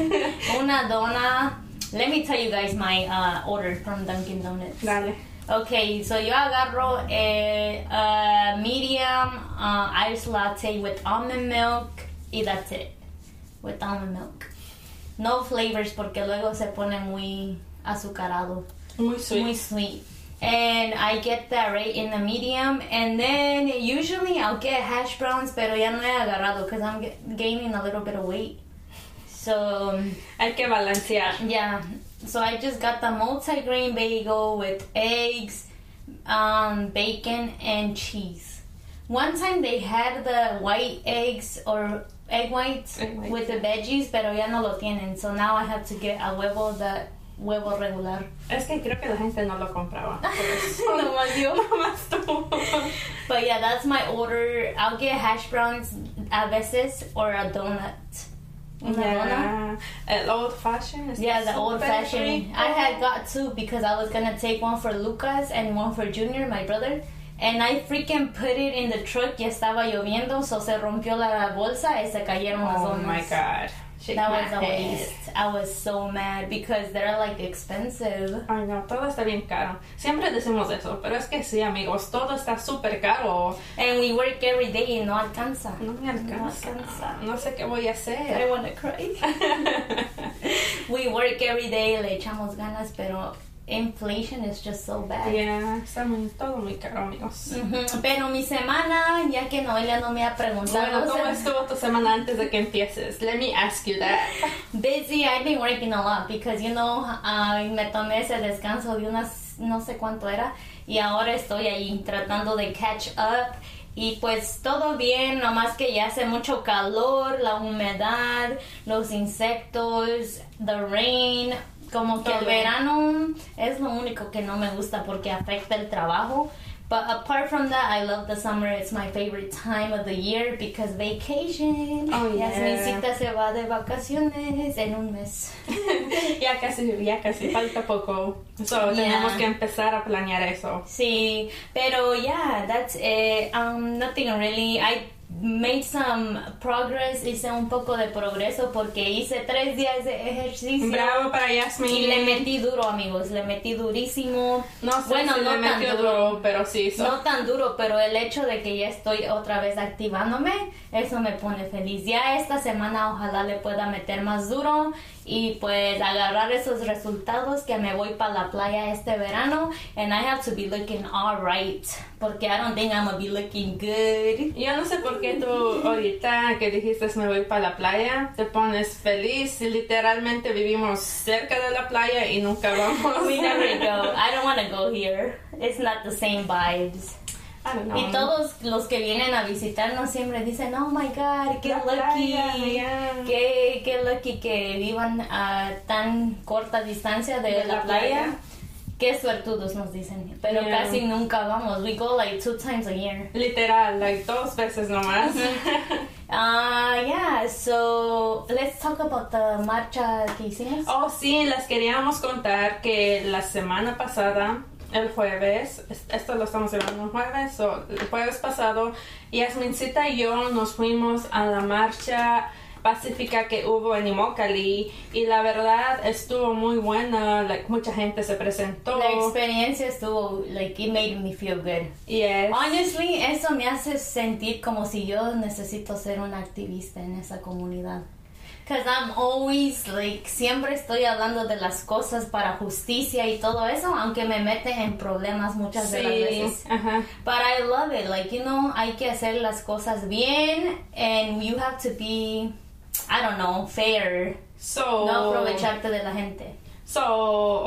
Una 0.58 0.88
dona. 0.88 1.60
Let 1.92 2.08
me 2.08 2.24
tell 2.24 2.40
you 2.40 2.50
guys 2.50 2.74
my 2.74 3.04
uh, 3.06 3.46
order 3.46 3.74
from 3.76 4.06
Dunkin' 4.06 4.42
Donuts. 4.42 4.80
dale 4.82 5.14
Okay, 5.50 6.04
so 6.04 6.16
yo 6.16 6.32
agarro 6.32 7.04
a, 7.10 7.84
a 7.90 8.56
medium 8.62 9.34
uh, 9.58 9.90
ice 10.06 10.28
latte 10.28 10.78
with 10.78 11.02
almond 11.04 11.48
milk 11.48 11.90
y 12.32 12.42
that's 12.44 12.70
it. 12.70 12.92
With 13.60 13.82
almond 13.82 14.12
milk. 14.12 14.46
No 15.18 15.42
flavors 15.42 15.92
porque 15.92 16.24
luego 16.24 16.54
se 16.54 16.66
pone 16.66 17.00
muy 17.00 17.58
azucarado. 17.84 18.62
muy 18.96 19.18
sweet 19.18 19.42
Muy 19.42 19.54
sweet. 19.54 20.04
And 20.40 20.94
I 20.94 21.18
get 21.18 21.50
that 21.50 21.72
right 21.72 21.96
in 21.96 22.10
the 22.12 22.18
medium. 22.18 22.80
And 22.88 23.18
then 23.18 23.66
usually 23.66 24.38
I'll 24.38 24.58
get 24.58 24.80
hash 24.80 25.18
browns, 25.18 25.50
pero 25.50 25.74
ya 25.74 25.90
no 25.90 25.98
he 25.98 26.06
agarrado 26.06 26.64
because 26.64 26.80
I'm 26.80 27.04
gaining 27.36 27.74
a 27.74 27.82
little 27.82 28.02
bit 28.02 28.14
of 28.14 28.24
weight. 28.24 28.60
So, 29.26 30.00
hay 30.38 30.52
que 30.52 30.68
balancear 30.68 31.50
yeah. 31.50 31.82
So 32.26 32.40
I 32.40 32.56
just 32.58 32.80
got 32.80 33.00
the 33.00 33.10
multi-grain 33.10 33.94
bagel 33.94 34.58
with 34.58 34.86
eggs, 34.94 35.66
um, 36.26 36.88
bacon, 36.88 37.52
and 37.62 37.96
cheese. 37.96 38.60
One 39.08 39.38
time 39.38 39.62
they 39.62 39.78
had 39.80 40.22
the 40.24 40.58
white 40.62 41.00
eggs 41.04 41.58
or 41.66 42.04
egg 42.28 42.50
whites 42.52 43.00
Egg 43.00 43.16
whites, 43.18 43.30
with 43.30 43.46
the 43.48 43.54
veggies, 43.54 44.10
pero 44.12 44.32
ya 44.32 44.46
no 44.46 44.62
lo 44.62 44.78
tienen. 44.78 45.18
So 45.18 45.34
now 45.34 45.56
I 45.56 45.64
have 45.64 45.84
to 45.88 45.94
get 45.94 46.20
a 46.20 46.34
huevo, 46.36 46.76
the 46.78 47.06
huevo 47.42 47.80
regular. 47.80 48.24
es 48.48 48.66
que 48.66 48.78
creo 48.80 49.00
que 49.00 49.08
la 49.08 49.16
gente 49.16 49.44
no 49.46 49.56
lo 49.58 49.66
compraba 49.72 50.20
eso. 50.24 50.84
Nomás 50.84 51.36
yo. 51.36 51.54
Nomás 51.56 52.08
tú. 52.08 52.48
But 53.26 53.44
yeah, 53.46 53.60
that's 53.60 53.84
my 53.84 54.06
order. 54.08 54.72
I'll 54.78 54.96
get 54.98 55.12
hash 55.12 55.50
browns 55.50 55.92
a 56.30 56.48
veces 56.48 57.02
or 57.16 57.32
a 57.32 57.50
donut. 57.50 58.26
Yeah, 58.82 59.76
el 60.08 60.30
old 60.30 60.54
fashioned. 60.54 61.18
Yeah, 61.18 61.44
the 61.44 61.54
old 61.56 61.80
fashioned. 61.80 62.52
I 62.54 62.66
had 62.66 63.00
got 63.00 63.28
two 63.28 63.50
because 63.50 63.84
I 63.84 63.96
was 63.96 64.10
gonna 64.10 64.38
take 64.38 64.62
one 64.62 64.80
for 64.80 64.92
Lucas 64.92 65.50
and 65.50 65.76
one 65.76 65.94
for 65.94 66.10
Junior, 66.10 66.48
my 66.48 66.64
brother. 66.64 67.02
And 67.38 67.62
I 67.62 67.80
freaking 67.80 68.34
put 68.34 68.50
it 68.50 68.74
in 68.74 68.90
the 68.90 69.02
truck. 69.02 69.38
Ya 69.38 69.48
estaba 69.48 69.90
lloviendo, 69.90 70.44
so 70.44 70.60
se 70.60 70.76
rompió 70.78 71.16
la 71.16 71.54
bolsa 71.54 72.02
y 72.02 72.10
se 72.10 72.24
cayeron 72.24 72.60
las 72.64 72.80
Oh 72.80 72.96
my 72.96 73.20
god. 73.22 73.70
Shake 74.00 74.16
That 74.16 74.30
was 74.30 74.52
a 74.52 74.60
waste. 74.60 75.12
I 75.36 75.52
was 75.52 75.74
so 75.74 76.10
mad 76.10 76.48
because 76.48 76.90
they're 76.92 77.18
like 77.18 77.38
expensive. 77.38 78.44
Ay 78.48 78.64
no, 78.66 78.82
todo 78.88 79.06
está 79.06 79.24
bien 79.24 79.42
caro. 79.42 79.78
Siempre 79.98 80.30
decimos 80.30 80.70
eso, 80.70 81.00
pero 81.02 81.16
es 81.16 81.26
que 81.26 81.42
sí, 81.42 81.60
amigos, 81.60 82.10
todo 82.10 82.34
está 82.34 82.58
súper 82.58 83.00
caro. 83.02 83.58
And 83.76 84.00
we 84.00 84.12
work 84.14 84.42
every 84.42 84.72
day 84.72 85.00
y 85.00 85.04
no 85.04 85.14
alcanza. 85.16 85.76
No 85.80 85.92
me 85.92 86.08
alcanza. 86.10 86.68
alcanza. 86.70 87.16
No 87.22 87.36
sé 87.36 87.54
qué 87.54 87.64
voy 87.66 87.88
a 87.88 87.90
I 87.90 87.92
hacer. 87.92 88.48
wanna 88.50 88.72
cry. 88.74 89.12
we 90.88 91.08
work 91.08 91.40
every 91.42 91.68
day, 91.68 92.00
le 92.00 92.14
echamos 92.16 92.56
ganas, 92.56 92.92
pero 92.96 93.34
inflation 93.70 94.44
is 94.44 94.60
just 94.62 94.84
so 94.84 95.02
bad. 95.02 95.32
yeah, 95.32 95.78
está 95.82 96.04
muy, 96.04 96.28
todo 96.38 96.56
muy 96.58 96.74
caro, 96.74 96.98
amigos. 97.06 97.54
Pero 98.02 98.28
mi 98.28 98.42
semana, 98.42 99.22
ya 99.30 99.48
que 99.48 99.62
Noelia 99.62 100.00
no 100.00 100.10
me 100.10 100.24
ha 100.24 100.34
preguntado, 100.36 100.86
Bueno, 101.00 101.12
¿cómo 101.12 101.24
se- 101.26 101.32
estuvo 101.32 101.64
tu 101.66 101.76
semana 101.76 102.14
antes 102.14 102.36
de 102.36 102.50
que 102.50 102.58
empieces? 102.58 103.20
Let 103.22 103.38
me 103.38 103.54
ask 103.54 103.86
you 103.86 103.98
that. 103.98 104.18
busy. 104.72 105.24
I've 105.24 105.44
been 105.44 105.58
working 105.60 105.92
a 105.92 106.02
lot 106.02 106.28
because 106.28 106.60
you 106.62 106.70
know, 106.74 107.04
ah, 107.06 107.62
me 107.64 107.84
tomé 107.92 108.20
ese 108.20 108.36
descanso 108.40 108.96
de 108.98 109.06
unas 109.06 109.54
no 109.58 109.80
sé 109.80 109.96
cuánto 109.98 110.28
era 110.28 110.54
y 110.86 110.98
ahora 110.98 111.34
estoy 111.34 111.66
ahí 111.66 112.02
tratando 112.04 112.56
de 112.56 112.72
catch 112.72 113.08
up. 113.16 113.54
Y 113.96 114.16
pues 114.20 114.60
todo 114.62 114.96
bien, 114.96 115.40
nomás 115.40 115.76
que 115.76 115.92
ya 115.92 116.06
hace 116.06 116.24
mucho 116.24 116.62
calor, 116.62 117.40
la 117.42 117.56
humedad, 117.56 118.50
los 118.86 119.10
insectos, 119.10 120.40
the 120.64 120.80
rain, 120.88 121.52
como 121.90 122.22
que 122.22 122.32
el 122.32 122.44
verano 122.44 123.34
es 123.56 123.80
lo 123.80 123.90
único 123.90 124.30
que 124.30 124.42
no 124.42 124.56
me 124.56 124.70
gusta 124.70 125.04
porque 125.04 125.30
afecta 125.30 125.74
el 125.76 125.88
trabajo. 125.88 126.50
But 126.88 127.04
apart 127.08 127.48
from 127.48 127.68
that, 127.68 127.88
I 127.88 128.02
love 128.02 128.26
the 128.26 128.34
summer. 128.34 128.66
It's 128.66 128.90
my 128.90 129.12
favorite 129.12 129.52
time 129.52 129.92
of 129.92 130.04
the 130.06 130.12
year 130.12 130.56
because 130.58 130.90
vacation. 130.96 132.10
Oh, 132.12 132.26
yeah. 132.34 132.50
Yasmincita 132.50 133.14
se 133.16 133.32
va 133.32 133.52
de 133.52 133.62
vacaciones 133.68 134.76
en 134.76 134.96
un 134.96 135.12
mes. 135.12 135.52
ya 136.40 136.58
casi, 136.58 137.04
ya 137.04 137.20
casi, 137.22 137.50
falta 137.52 137.82
poco. 137.86 138.38
So, 138.64 138.90
Yeah. 138.90 139.04
tenemos 139.04 139.32
que 139.34 139.44
empezar 139.44 139.94
a 139.94 140.02
planear 140.02 140.42
eso. 140.42 140.82
Sí, 140.84 141.48
pero 141.72 142.14
yeah, 142.16 142.64
that's 142.66 142.96
it. 142.96 143.54
Um, 143.54 143.96
nothing 144.00 144.26
really. 144.36 144.80
I 144.80 145.04
made 145.40 145.82
some 145.82 146.38
progress, 146.60 147.24
hice 147.24 147.50
un 147.50 147.68
poco 147.68 147.96
de 147.96 148.08
progreso 148.08 148.70
porque 148.72 149.08
hice 149.08 149.44
tres 149.46 149.76
días 149.76 150.04
de 150.04 150.30
ejercicio. 150.30 150.90
Bravo 150.90 151.30
para 151.30 151.52
Yasmin. 151.52 151.90
Y 151.90 152.06
le 152.06 152.24
metí 152.24 152.58
duro, 152.58 152.84
amigos, 152.84 153.30
le 153.30 153.42
metí 153.42 153.74
durísimo. 153.74 154.64
No 154.82 154.92
sé 154.92 155.08
bueno, 155.08 155.34
si 155.34 155.40
no 155.40 155.56
le 155.56 155.68
tan 155.68 155.78
metió 155.80 155.96
duro. 155.96 156.12
duro, 156.12 156.40
pero 156.42 156.66
sí. 156.66 156.92
No 156.98 157.20
tan 157.20 157.46
duro, 157.46 157.74
pero 157.76 157.98
el 157.98 158.16
hecho 158.16 158.44
de 158.44 158.62
que 158.62 158.76
ya 158.76 158.88
estoy 158.88 159.24
otra 159.26 159.60
vez 159.60 159.78
activándome, 159.78 160.52
eso 160.92 161.20
me 161.20 161.32
pone 161.32 161.64
feliz. 161.66 162.04
Ya 162.04 162.38
esta 162.38 162.58
semana 162.58 163.12
ojalá 163.12 163.44
le 163.44 163.56
pueda 163.56 163.86
meter 163.86 164.22
más 164.22 164.50
duro 164.50 164.92
y 165.24 165.52
pues 165.60 166.00
agarrar 166.00 166.50
esos 166.50 166.86
resultados 166.86 167.62
que 167.62 167.78
me 167.78 167.94
voy 167.94 168.14
para 168.14 168.34
la 168.34 168.50
playa 168.50 168.92
este 168.92 169.16
verano 169.16 169.70
and 169.96 170.12
I 170.12 170.24
have 170.26 170.42
to 170.44 170.56
be 170.56 170.66
looking 170.66 171.04
alright 171.04 171.86
porque 172.18 172.46
I 172.48 172.58
don't 172.58 172.74
think 172.74 172.92
I'm 172.92 173.04
gonna 173.04 173.18
be 173.18 173.28
looking 173.28 173.78
good. 173.78 174.54
Yo 174.56 174.76
no 174.76 174.84
sé 174.84 174.98
por 174.98 175.20
qué 175.20 175.29
tú 175.38 175.86
ahorita 175.86 176.56
que 176.58 176.70
dijiste 176.70 177.08
me 177.16 177.26
voy 177.28 177.42
para 177.42 177.60
la 177.70 177.76
playa, 177.76 178.32
te 178.36 178.44
pones 178.44 178.96
feliz. 178.96 179.60
Literalmente 179.60 180.52
vivimos 180.52 181.00
cerca 181.00 181.58
de 181.58 181.70
la 181.72 181.88
playa 181.88 182.26
y 182.26 182.40
nunca 182.40 182.70
vamos. 182.76 183.22
We 183.26 183.40
never 183.40 183.78
go. 183.78 184.12
I 184.14 184.34
don't 184.34 184.44
want 184.44 184.58
to 184.60 184.68
go 184.74 184.90
here. 184.92 185.38
It's 185.60 185.78
not 185.78 186.04
the 186.04 186.12
same 186.12 186.46
vibes. 186.46 187.16
Y 187.94 188.10
todos 188.10 188.62
los 188.62 188.86
que 188.86 188.98
vienen 189.00 189.34
a 189.34 189.44
visitarnos 189.44 190.10
siempre 190.10 190.42
dicen, 190.44 190.74
oh 190.74 190.88
my 190.88 191.08
god, 191.08 191.60
qué 191.60 191.68
La 191.68 191.76
lucky, 191.84 192.32
playa, 192.32 192.54
yeah. 192.56 193.12
qué, 193.26 193.82
qué 193.84 194.02
lucky 194.02 194.40
que 194.40 194.78
vivan 194.78 195.20
a 195.30 195.70
tan 195.86 196.36
corta 196.46 196.82
distancia 196.82 197.40
de, 197.40 197.50
De 197.52 197.64
la, 197.66 197.74
la 197.76 197.82
playa. 197.82 198.08
playa. 198.08 198.34
Qué 199.00 199.18
suertudos 199.18 199.74
nos 199.74 199.92
dicen, 199.92 200.38
pero 200.42 200.60
Yeah. 200.60 200.84
casi 200.84 201.00
nunca 201.06 201.48
vamos. 201.48 201.82
We 201.82 201.94
go 201.96 202.16
like 202.16 202.38
two 202.38 202.56
times 202.58 202.86
a 202.86 202.92
year. 202.94 203.30
Literal, 203.32 203.98
like 203.98 204.24
dos 204.26 204.54
veces 204.56 204.88
nomás. 204.90 205.32
Ah, 206.32 206.94
yeah, 207.04 207.48
so 207.48 208.46
let's 208.50 208.78
talk 208.78 209.00
about 209.00 209.32
the 209.32 209.58
marcha 209.66 210.24
que 210.38 210.46
hicimos. 210.46 210.84
Oh, 210.86 211.08
sí, 211.10 211.44
les 211.44 211.64
queríamos 211.66 212.20
contar 212.20 212.80
que 212.82 213.22
la 213.24 213.42
semana 213.42 213.96
pasada, 213.96 214.62
el 214.92 215.08
jueves, 215.10 215.82
es- 215.90 216.04
esto 216.08 216.36
lo 216.36 216.44
estamos 216.44 216.70
grabando 216.70 217.02
el 217.04 217.10
jueves, 217.10 217.52
so, 217.56 217.84
el 217.90 217.98
jueves 218.08 218.36
pasado, 218.36 218.92
Yasmincita 219.32 220.08
y 220.08 220.18
yo 220.18 220.50
nos 220.50 220.74
fuimos 220.76 221.22
a 221.32 221.46
la 221.46 221.60
marcha 221.62 222.52
pacífica 222.82 223.48
que 223.48 223.66
hubo 223.66 223.94
en 223.94 224.06
Immokalee 224.06 224.90
y 225.12 225.26
la 225.26 225.42
verdad 225.42 226.06
estuvo 226.06 226.54
muy 226.54 226.78
buena, 226.78 227.42
like, 227.42 227.64
mucha 227.68 227.92
gente 227.92 228.22
se 228.22 228.34
presentó. 228.34 228.98
La 228.98 229.10
experiencia 229.12 229.86
estuvo, 229.86 230.44
like, 230.48 230.82
it 230.82 230.92
made 230.92 231.16
me 231.16 231.32
feel 231.32 231.56
good. 231.56 231.86
Yes. 232.06 232.50
Honestly, 232.52 233.22
eso 233.22 233.50
me 233.50 233.66
hace 233.66 233.98
sentir 233.98 234.60
como 234.60 234.86
si 234.86 235.06
yo 235.06 235.34
necesito 235.34 235.96
ser 235.96 236.20
una 236.20 236.38
activista 236.38 237.00
en 237.00 237.18
esa 237.18 237.40
comunidad. 237.40 238.02
Because 238.62 238.86
I'm 238.86 239.10
always, 239.16 239.88
like, 239.88 240.28
siempre 240.28 240.74
estoy 240.74 241.04
hablando 241.04 241.44
de 241.44 241.56
las 241.56 241.82
cosas 241.82 242.26
para 242.26 242.52
justicia 242.52 243.26
y 243.26 243.38
todo 243.38 243.66
eso, 243.66 243.92
aunque 243.92 244.24
me 244.24 244.38
mete 244.38 244.70
en 244.70 244.96
problemas 244.96 245.56
muchas 245.56 245.90
de 245.90 246.02
las 246.04 246.12
veces. 246.12 246.64
ajá. 246.70 247.02
But 247.24 247.34
I 247.34 247.64
love 247.64 247.92
it. 247.92 248.08
Like, 248.08 248.32
you 248.32 248.44
know, 248.44 248.72
hay 248.76 248.92
que 248.92 249.10
hacer 249.10 249.40
las 249.40 249.62
cosas 249.62 250.08
bien 250.08 250.78
and 250.96 251.42
you 251.42 251.56
have 251.58 251.78
to 251.82 251.88
be, 251.98 252.52
I 253.10 253.20
don't 253.22 253.36
know, 253.38 253.66
fair. 253.66 254.36
So, 254.56 255.06
No 255.06 255.30
aprovecharte 255.30 255.90
de 255.90 256.02
la 256.02 256.12
gente. 256.12 256.54
So, 256.84 257.00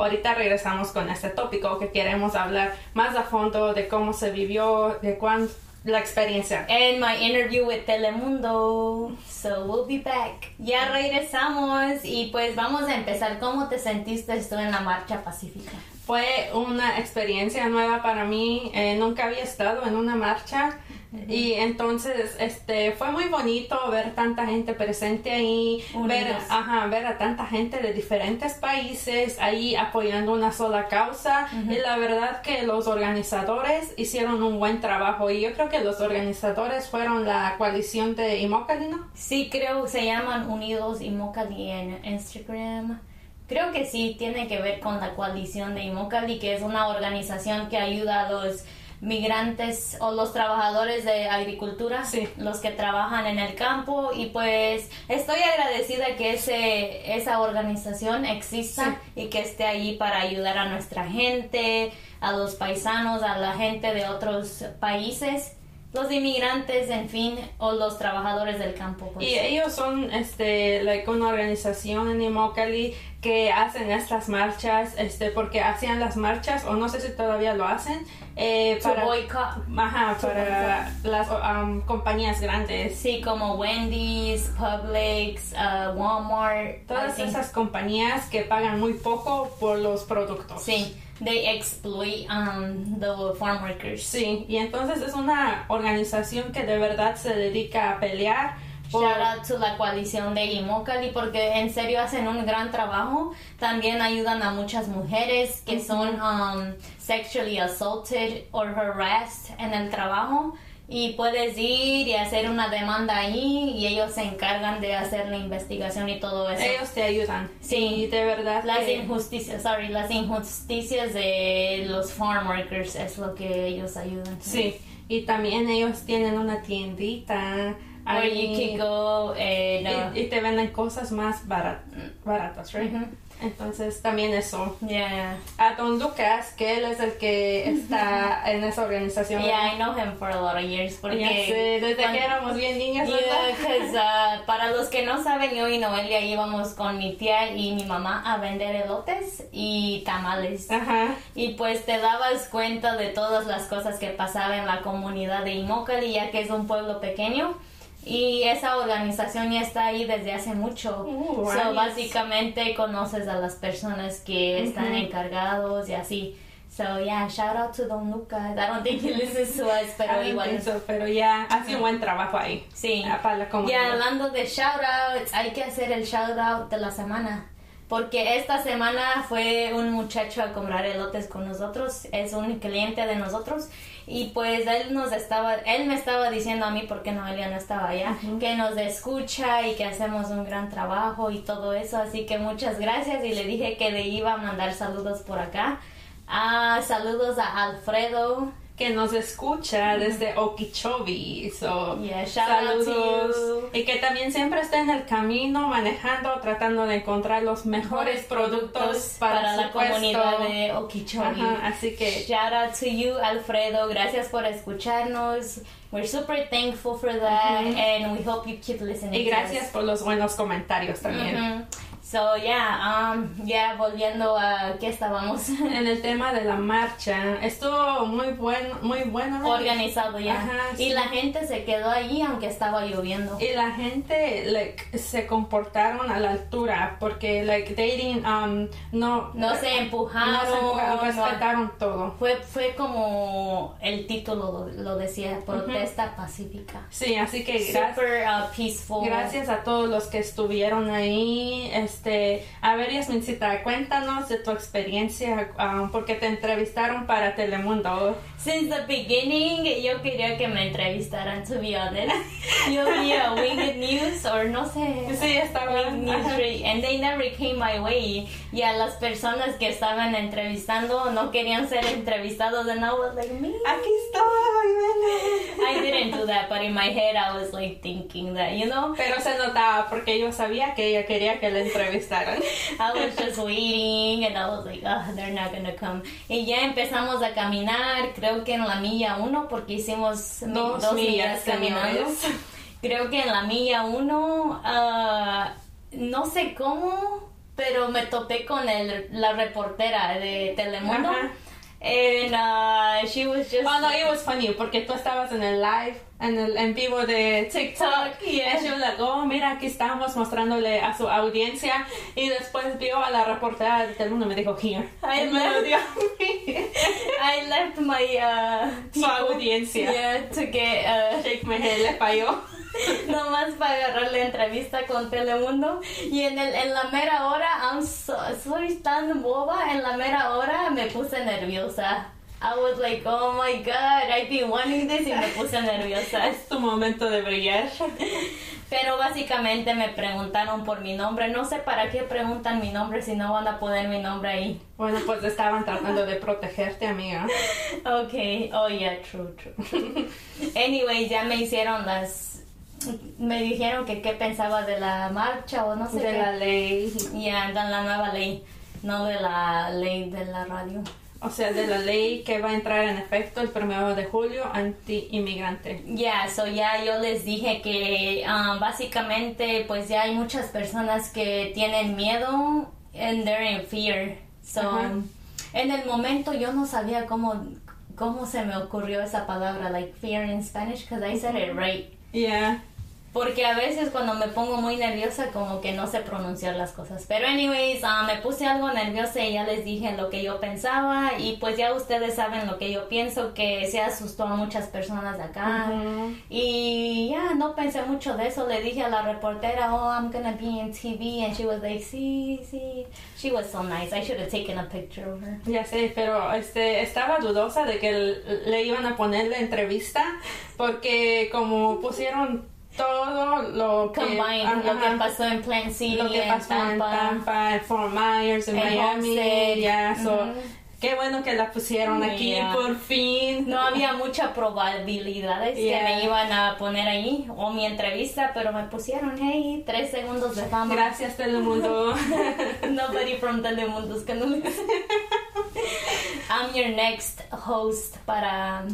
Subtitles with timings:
[0.02, 4.98] ahorita regresamos con este tópico que queremos hablar más a fondo de cómo se vivió,
[5.02, 5.48] de cuán
[5.84, 6.66] la experiencia.
[6.68, 9.16] And my interview with Telemundo.
[9.28, 10.52] So we'll be back.
[10.58, 13.38] Ya regresamos y pues vamos a empezar.
[13.38, 15.72] ¿Cómo te sentiste tú en la marcha pacífica?
[16.06, 18.70] Fue una experiencia nueva para mí.
[18.74, 20.78] eh, nunca había estado en una marcha
[21.28, 26.42] y entonces este fue muy bonito ver tanta gente presente ahí, ver, Unidos.
[26.48, 31.96] ajá, ver a tanta gente de diferentes países ahí apoyando una sola causa y la
[31.96, 37.24] verdad que los organizadores hicieron un buen trabajo y yo creo que los organizadores fueron
[37.24, 39.08] la coalición de Immokalee, ¿no?
[39.14, 43.00] Sí, creo se llaman Unidos Immokalee en Instagram.
[43.46, 47.68] Creo que sí, tiene que ver con la coalición de Immokalee, que es una organización
[47.68, 48.64] que ayuda a los
[49.04, 52.28] migrantes o los trabajadores de agricultura, Sí.
[52.36, 58.96] los que trabajan en el campo y pues estoy agradecida que ese esa organización exista
[59.14, 63.92] y que esté allí para ayudar a nuestra gente, a los paisanos, a la gente
[63.94, 65.56] de otros países,
[65.94, 69.10] los inmigrantes, en fin, o los trabajadores del campo.
[69.14, 69.26] pues.
[69.26, 75.62] Y ellos son este like una organización en Immokalee que hacen estas marchas este porque
[75.62, 78.04] hacían las marchas o no sé si todavía lo hacen
[78.36, 79.78] eh, To para boycott.
[79.78, 86.86] ajá, para las um, compañías grandes Sí, como Wendy's, Publix, uh, Walmart.
[86.86, 93.34] todas esas compañías que pagan muy poco por los productos Sí, they exploit um, the
[93.38, 94.02] farm workers.
[94.02, 98.56] Sí, y entonces es una organización que de verdad se dedica a pelear
[98.90, 103.32] Shout out to la coalición de Immokalee porque en serio hacen un gran trabajo.
[103.58, 110.54] También ayudan a muchas mujeres que son um, sexually assaulted or harassed en el trabajo.
[110.86, 115.38] Y puedes ir y hacer una demanda ahí y ellos se encargan de hacer la
[115.38, 116.62] investigación y todo eso.
[116.62, 117.48] ellos te ayudan.
[117.62, 117.76] Sí.
[117.76, 123.34] y de verdad Las que- injusticias, sorry, las injusticias de los farm workers es lo
[123.34, 124.36] que ellos ayudan.
[124.42, 124.74] Sí,
[125.08, 127.76] y también ellos tienen una tiendita
[128.06, 131.80] Where ahí you can go and, uh, y, y te venden cosas más barat-
[132.22, 132.92] baratas, right?
[133.42, 134.76] Entonces también eso.
[134.86, 135.36] yeah.
[135.58, 139.42] A Don Lucas, que él es el que está en esa organización.
[139.42, 142.56] Yeah, I know him for a lot of years porque sé, desde cuando- que éramos
[142.56, 142.74] bien.
[143.06, 143.12] 'cause,
[143.92, 147.84] uh, para los que no saben, yo y Noelia íbamos con mi tía y mi
[147.84, 150.70] mamá a vender elotes y tamales.
[150.70, 151.14] Ajá.
[151.34, 155.52] Y pues te dabas cuenta de todas las cosas que pasaban en la comunidad de
[155.54, 157.58] Immokalee, ya que es un pueblo pequeño.
[158.04, 161.04] Y esa organización ya está ahí desde hace mucho.
[161.06, 164.94] Uh, so, básicamente conoces a las personas que están Ujú.
[164.94, 166.36] encargados y así.
[166.70, 168.56] So, yeah, shout out to Don Lucas.
[168.58, 170.60] I don't think he listens to us, pero igual.
[170.60, 172.66] so, pero ya hace un buen trabajo ahí.
[172.74, 173.04] Sí.
[173.22, 177.46] Para la Y hablando de shoutouts, hay que hacer el shoutout de la semana.
[177.88, 183.14] Porque esta semana fue un muchacho a comprar elotes con nosotros, es un cliente de
[183.14, 183.68] nosotros
[184.06, 187.88] y pues él nos estaba, él me estaba diciendo a mí porque Noelia no estaba
[187.88, 192.38] allá, que nos escucha y que hacemos un gran trabajo y todo eso, así que
[192.38, 193.24] muchas gracias.
[193.24, 195.80] Y le dije que le iba a mandar saludos por acá.
[196.26, 201.52] Ah, saludos a Alfredo, que nos escucha desde Okeechobee.
[201.56, 203.36] So, Yeah, saludos.
[203.72, 209.16] Y que también siempre está en el camino manejando, tratando de encontrar los mejores productos
[209.20, 209.92] para, la puesto.
[209.94, 211.40] comunidad de Okeechobee.
[211.40, 213.86] Ajá, así que Shout out to you, Alfredo.
[213.88, 215.60] Gracias por escucharnos.
[215.92, 219.14] We're super thankful for that, and we hope you keep listening.
[219.14, 219.70] y to gracias us.
[219.70, 221.66] por los buenos comentarios también.
[222.04, 228.04] So yeah, um, ya volviendo a qué estábamos En el tema de la marcha, estuvo
[228.04, 229.38] muy bueno, muy bueno.
[229.38, 229.48] ¿no?
[229.54, 230.88] organizado ya, Ajá, y sí.
[230.90, 233.38] la gente se quedó allí aunque estaba lloviendo.
[233.40, 239.56] Y la gente like, se comportaron a la altura porque like dating um, no No
[239.56, 242.14] se empujaron, no se empujaron, no- respetaron todo.
[242.18, 246.82] Fue fue como el título lo, lo decía, protesta pacífica.
[246.90, 247.94] Sí, así que gracias.
[247.94, 249.06] Super uh, peaceful.
[249.06, 251.70] Gracias a todos los que estuvieron ahí.
[251.94, 258.16] Este, a ver, Yasmincita, cuéntanos de tu experiencia, um, porque te entrevistaron para Telemundo.
[258.44, 262.14] Since the beginning, yo quería que me entrevistaran, to be honest.
[262.70, 265.16] Yo vi a Winged News, or no sé.
[265.18, 265.72] Sí, estaba.
[265.72, 268.28] Winged News, and they never came my way.
[268.52, 273.32] Y a las personas que estaban entrevistando no querían ser entrevistados, and I was like,
[273.32, 273.48] me.
[273.48, 275.66] Aquí ven.
[275.66, 278.94] I didn't do that, but in my head I was like thinking that, you know,
[278.96, 282.42] Pero se notaba porque yo sabía que ella quería que la entrevistaran.
[282.78, 286.02] I was just waiting and I was like, oh, they're not gonna come.
[286.28, 290.92] Y ya empezamos a caminar, creo que en la milla uno, porque hicimos mi- Dos
[290.94, 292.06] millas, caminando.
[292.82, 295.52] Creo que en la milla uno, ah,
[295.92, 301.08] no sé cómo, pero me topé con el, la reportera de Telemundo.
[301.10, 301.30] Ajá.
[301.84, 303.66] And uh, she was just.
[303.68, 307.04] Oh, no, it was funny porque tú estabas en el live, en el en vivo
[307.04, 308.56] de TikTok y Yeah.
[308.58, 311.86] ella like, oh, mira, aquí estamos mostrándole a su audiencia
[312.16, 314.88] y después vio a la reportera de Telemundo y me dijo, here.
[315.02, 315.66] I left-.
[317.20, 319.92] I left my uh, Su audiencia.
[319.92, 322.40] Yeah, to get uh, Shake my head, le falló.
[323.08, 325.80] Nomás para agarrar la entrevista con Telemundo
[326.10, 330.30] y en el en la mera hora I'm so- soy tan boba en la mera
[330.36, 332.08] hora me puse nerviosa
[332.42, 336.46] I was like oh my god I've been wanting this y me puse nerviosa Es
[336.48, 337.70] tu momento de brillar.
[338.68, 343.14] pero básicamente me preguntaron por mi nombre no sé para qué preguntan mi nombre si
[343.14, 347.26] no van a poner mi nombre ahí Bueno, pues estaban tratando de protegerte, amiga.
[347.86, 349.54] Okay, oh yeah, true, true.
[350.56, 352.33] Anyway, ya me hicieron las...
[353.18, 356.18] Me dijeron que qué pensaba de la marcha o no sé De qué.
[356.18, 356.92] la ley.
[357.14, 358.44] Ya, de la nueva ley,
[358.82, 360.82] no de la ley de la radio.
[361.20, 364.44] O sea, de la ley que va a entrar en efecto el primero de julio
[364.52, 365.82] anti-inmigrante.
[365.86, 371.50] Ya, so ya yo les dije que ah, básicamente pues ya hay muchas personas que
[371.54, 374.16] tienen miedo and they're in fear.
[374.44, 374.78] So,
[375.54, 377.46] en el momento yo no sabía cómo,
[377.96, 381.86] cómo se me ocurrió esa palabra, like fear in Spanish, because I said it right.
[382.12, 382.58] Yeah.
[383.14, 387.04] Porque a veces cuando me pongo muy nerviosa como que no sé pronunciar las cosas.
[387.06, 391.12] Pero anyways, ah, me puse algo nerviosa y ya les dije lo que yo pensaba
[391.16, 395.16] y pues ya ustedes saben lo que yo pienso que se asustó a muchas personas
[395.16, 395.70] de acá.
[395.70, 396.16] Ujú.
[396.28, 398.48] Y ya no pensé mucho de eso.
[398.48, 401.84] Le dije a la reportera, oh, I'm gonna be in TV and she was like,
[401.84, 402.84] sí, sí.
[403.16, 403.92] She was so nice.
[403.92, 405.38] I should have taken a picture of her.
[405.46, 410.02] Ya sé, pero este estaba dudosa de que le iban a poner la entrevista
[410.56, 416.10] porque como pusieron todo lo que, Combined, ajá, lo que pasó en Plant City, lo
[416.10, 416.90] que en pasó en Tampa.
[416.90, 420.32] Tampa, en Fort Myers, en En Miami, ya, so, Ujú.
[420.80, 422.52] qué bueno que la pusieron aquí Yeah.
[422.52, 423.48] por fin.
[423.48, 425.82] No había muchas probabilidades que Yeah.
[425.84, 430.42] me iban a poner ahí o mi entrevista, pero me pusieron, hey, tres segundos de
[430.44, 430.74] fama.
[430.74, 431.94] Gracias Telemundo.
[432.70, 434.66] Nobody from Telemundo's gonna listen.
[436.30, 438.64] I'm your next host para...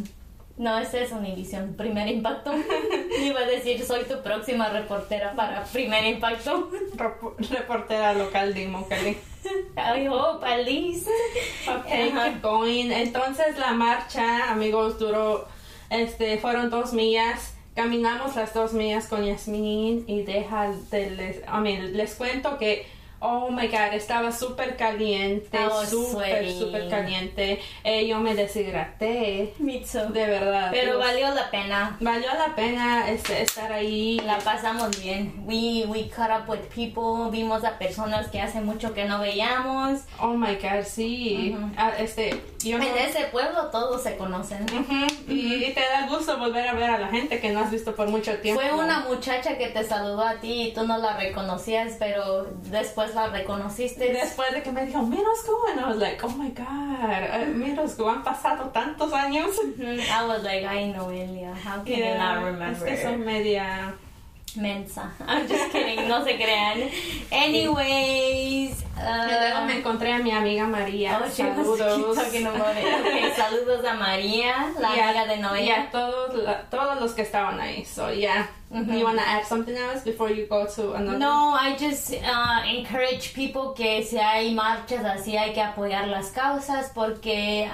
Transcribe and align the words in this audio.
No, 0.60 0.76
ese 0.78 1.02
es 1.04 1.10
Univision, 1.12 1.74
Primer 1.74 2.06
Impacto. 2.08 2.52
Iba 3.22 3.40
a 3.40 3.46
decir, 3.46 3.82
soy 3.82 4.04
tu 4.04 4.22
próxima 4.22 4.68
reportera 4.68 5.32
para 5.34 5.64
Primer 5.64 6.04
Impacto. 6.04 6.70
Rep- 6.96 7.48
Reportera 7.50 8.12
local 8.12 8.52
de 8.52 8.64
Immokalee. 8.64 9.16
I 9.78 10.06
hope, 10.06 10.44
at 10.46 10.62
least. 10.66 11.08
Okay, 11.66 12.10
keep 12.12 12.42
going. 12.42 12.90
Entonces 12.92 13.56
la 13.58 13.72
marcha, 13.72 14.50
amigos, 14.50 14.98
duró, 14.98 15.48
este, 15.88 16.36
fueron 16.38 16.68
dos 16.68 16.92
millas. 16.92 17.54
Caminamos 17.74 18.36
las 18.36 18.52
dos 18.52 18.74
millas 18.74 19.06
con 19.06 19.24
Yasmin 19.24 20.04
y 20.06 20.22
deja 20.24 20.72
de 20.90 21.10
les, 21.10 21.36
I 21.38 21.60
mean, 21.62 21.96
les 21.96 22.14
cuento 22.16 22.58
que, 22.58 22.86
oh 23.20 23.50
my 23.50 23.66
god, 23.68 23.92
estaba 23.92 24.32
súper 24.32 24.76
caliente, 24.76 25.58
Oh, 25.70 25.84
súper, 25.84 26.50
súper 26.52 26.88
caliente. 26.88 27.60
Eh, 27.84 28.06
yo 28.06 28.18
me 28.18 28.34
deshidraté, 28.34 29.54
Me 29.58 29.78
too. 29.80 30.12
de 30.12 30.26
verdad. 30.26 30.68
Pero 30.70 30.96
Dios. 30.96 30.98
valió 31.06 31.34
la 31.34 31.50
pena. 31.50 31.96
Valió 32.00 32.28
la 32.34 32.54
pena 32.54 33.10
este, 33.10 33.42
estar 33.42 33.72
ahí. 33.72 34.20
La 34.24 34.38
pasamos 34.38 35.00
bien. 35.02 35.34
We, 35.46 35.84
we 35.86 36.08
caught 36.08 36.30
up 36.30 36.48
with 36.48 36.60
people. 36.74 37.30
Vimos 37.30 37.64
a 37.64 37.78
personas 37.78 38.28
que 38.28 38.40
hace 38.40 38.60
mucho 38.60 38.94
que 38.94 39.04
no 39.04 39.20
veíamos. 39.20 40.00
Oh 40.18 40.34
my 40.34 40.54
god, 40.56 40.84
sí. 40.86 41.54
Ujú. 41.56 41.70
Ah, 41.76 41.92
este, 41.98 42.40
yo 42.62 42.78
no- 42.78 42.84
En 42.84 42.96
ese 42.98 43.24
pueblo 43.26 43.66
todos 43.70 44.02
se 44.02 44.16
conocen. 44.16 44.64
Ujú, 44.64 45.06
y, 45.32 45.64
y 45.64 45.72
te 45.74 45.80
da 45.80 46.06
gusto 46.08 46.38
volver 46.38 46.66
a 46.68 46.72
ver 46.74 46.90
a 46.90 46.98
la 46.98 47.08
gente 47.08 47.40
que 47.40 47.50
no 47.50 47.60
has 47.60 47.70
visto 47.70 47.94
por 47.94 48.08
mucho 48.08 48.38
tiempo. 48.38 48.60
Fue 48.60 48.72
una 48.72 49.00
muchacha 49.00 49.56
que 49.58 49.68
te 49.68 49.84
saludó 49.84 50.22
a 50.22 50.34
ti 50.40 50.68
y 50.68 50.72
tú 50.72 50.86
no 50.86 50.98
la 50.98 51.16
reconocías, 51.16 51.94
pero 51.98 52.44
después 52.64 53.09
la 53.14 53.28
reconociste. 53.28 54.12
Después 54.12 54.52
de 54.52 54.62
que 54.62 54.72
me 54.72 54.86
dijo, 54.86 55.00
school, 55.00 55.70
and 55.70 55.80
I 55.80 55.88
was 55.88 55.96
like, 55.96 56.22
oh 56.24 56.28
my 56.30 56.50
god, 56.50 57.48
middle 57.54 57.88
school, 57.88 58.10
han 58.10 58.22
pasado 58.22 58.70
tantos 58.70 59.12
años. 59.12 59.56
I 59.78 60.26
was 60.26 60.42
like, 60.42 60.64
I 60.64 60.92
know 60.92 61.10
Elia. 61.10 61.54
How 61.54 61.82
can 61.84 61.98
you 61.98 62.14
not 62.18 62.44
remember? 62.44 62.72
Es 62.72 62.82
que 62.82 63.02
son 63.02 63.24
media... 63.24 63.94
Mensa. 64.56 65.10
I'm 65.26 65.46
just 65.48 65.70
kidding. 65.72 66.08
No 66.08 66.24
se 66.24 66.36
crean. 66.36 66.90
Anyways. 67.30 68.84
Y 68.96 69.02
luego 69.02 69.66
me 69.66 69.74
Uh, 69.74 69.78
encontré 69.78 70.12
a 70.12 70.18
mi 70.18 70.30
amiga 70.30 70.66
María. 70.66 71.20
oh, 71.24 71.28
Saludos. 71.30 72.18
Okay, 72.18 72.42
saludos 73.36 73.84
a 73.84 73.94
María, 73.94 74.72
la 74.78 74.94
Y 74.94 74.98
a- 75.00 75.08
amiga 75.08 75.26
de 75.26 75.36
y 75.36 75.40
Noé. 75.40 75.72
a 75.72 75.90
todos, 75.90 76.34
la- 76.34 76.62
todos 76.70 77.00
los 77.00 77.12
que 77.12 77.22
estaban 77.22 77.58
ahí. 77.60 77.84
So, 77.84 78.12
yeah. 78.12 78.48
Ujú. 78.70 78.92
You 78.98 79.04
want 79.04 79.18
to 79.18 79.26
add 79.26 79.44
something 79.46 79.74
else 79.76 80.04
before 80.04 80.30
you 80.30 80.46
go 80.46 80.66
to 80.66 80.94
another? 80.94 81.18
No, 81.18 81.54
I 81.54 81.76
just 81.78 82.12
uh, 82.12 82.62
encourage 82.68 83.32
people 83.34 83.72
que 83.74 84.04
si 84.04 84.18
hay 84.18 84.54
marchas 84.54 85.04
así 85.04 85.36
hay 85.36 85.52
que 85.54 85.60
apoyar 85.62 86.06
las 86.08 86.30
causas 86.30 86.90
porque 86.94 87.68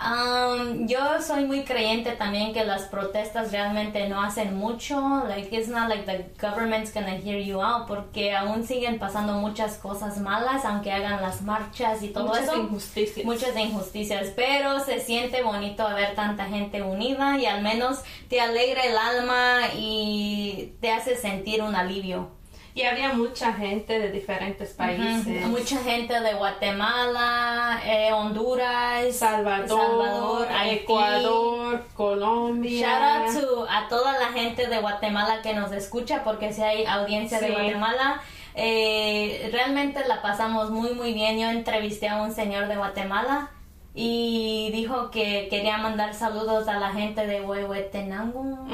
um, 0.00 0.86
yo 0.86 1.20
soy 1.20 1.44
muy 1.44 1.64
creyente 1.64 2.12
también 2.12 2.52
que 2.52 2.64
las 2.64 2.82
protestas 2.82 3.52
realmente 3.52 4.08
no 4.08 4.22
hacen 4.22 4.56
mucho. 4.56 5.24
Like 5.28 5.54
it's 5.56 5.68
not 5.68 5.88
like 5.88 6.04
the 6.04 6.24
government's 6.40 6.92
gonna 6.92 7.16
hear 7.16 7.38
you 7.40 7.60
out 7.60 7.86
porque 7.86 8.34
aún 8.34 8.64
siguen 8.66 8.98
pasando 8.98 9.34
muchas 9.34 9.76
cosas 9.78 10.18
malas 10.18 10.64
aunque 10.64 10.92
hagan 10.92 11.20
las 11.20 11.42
marchas 11.42 12.02
y 12.02 12.08
todo 12.08 12.28
Muchas 12.28 12.44
eso. 12.44 12.56
injusticias. 12.56 13.26
Muchas 13.26 13.56
injusticias, 13.56 14.28
pero 14.36 14.80
se 14.80 15.00
siente 15.00 15.42
bonito 15.42 15.88
ver 15.94 16.14
tanta 16.14 16.46
gente 16.46 16.82
unida 16.82 17.38
y 17.38 17.46
al 17.46 17.62
menos 17.62 17.98
te 18.28 18.40
alegra 18.40 18.82
el 18.84 18.96
alma 18.96 19.60
y 19.76 20.74
te 20.80 20.90
hace 20.92 21.16
sentir 21.16 21.62
un 21.62 21.74
alivio. 21.74 22.37
Y 22.78 22.84
había 22.84 23.12
mucha 23.12 23.52
gente 23.54 23.98
de 23.98 24.12
diferentes 24.12 24.72
países. 24.72 25.44
Mucha 25.48 25.78
gente 25.78 26.20
de 26.20 26.34
Guatemala, 26.34 27.80
eh, 27.84 28.12
Honduras, 28.12 29.16
Salvador, 29.16 29.68
Salvador, 29.68 30.48
Haití. 30.48 30.84
Ecuador, 30.84 31.84
Colombia. 31.96 32.86
Shout 32.86 33.02
out 33.02 33.42
to 33.42 33.66
a 33.68 33.88
toda 33.88 34.16
la 34.20 34.26
gente 34.26 34.68
de 34.68 34.78
Guatemala 34.78 35.42
que 35.42 35.54
nos 35.54 35.72
escucha, 35.72 36.22
porque 36.22 36.52
si 36.52 36.62
hay 36.62 36.86
audiencia 36.86 37.40
de. 37.40 37.50
Guatemala, 37.50 38.20
eh, 38.54 39.48
realmente 39.50 40.06
la 40.06 40.22
pasamos 40.22 40.70
muy 40.70 40.94
muy 40.94 41.14
bien. 41.14 41.36
Yo 41.36 41.50
entrevisté 41.50 42.06
a 42.06 42.22
un 42.22 42.32
señor 42.32 42.68
de 42.68 42.76
Guatemala 42.76 43.50
y 43.92 44.70
dijo 44.72 45.10
que 45.10 45.48
quería 45.50 45.78
mandar 45.78 46.14
saludos 46.14 46.68
a 46.68 46.78
la 46.78 46.92
gente 46.92 47.26
de 47.26 47.40
Huehuetenango, 47.40 48.68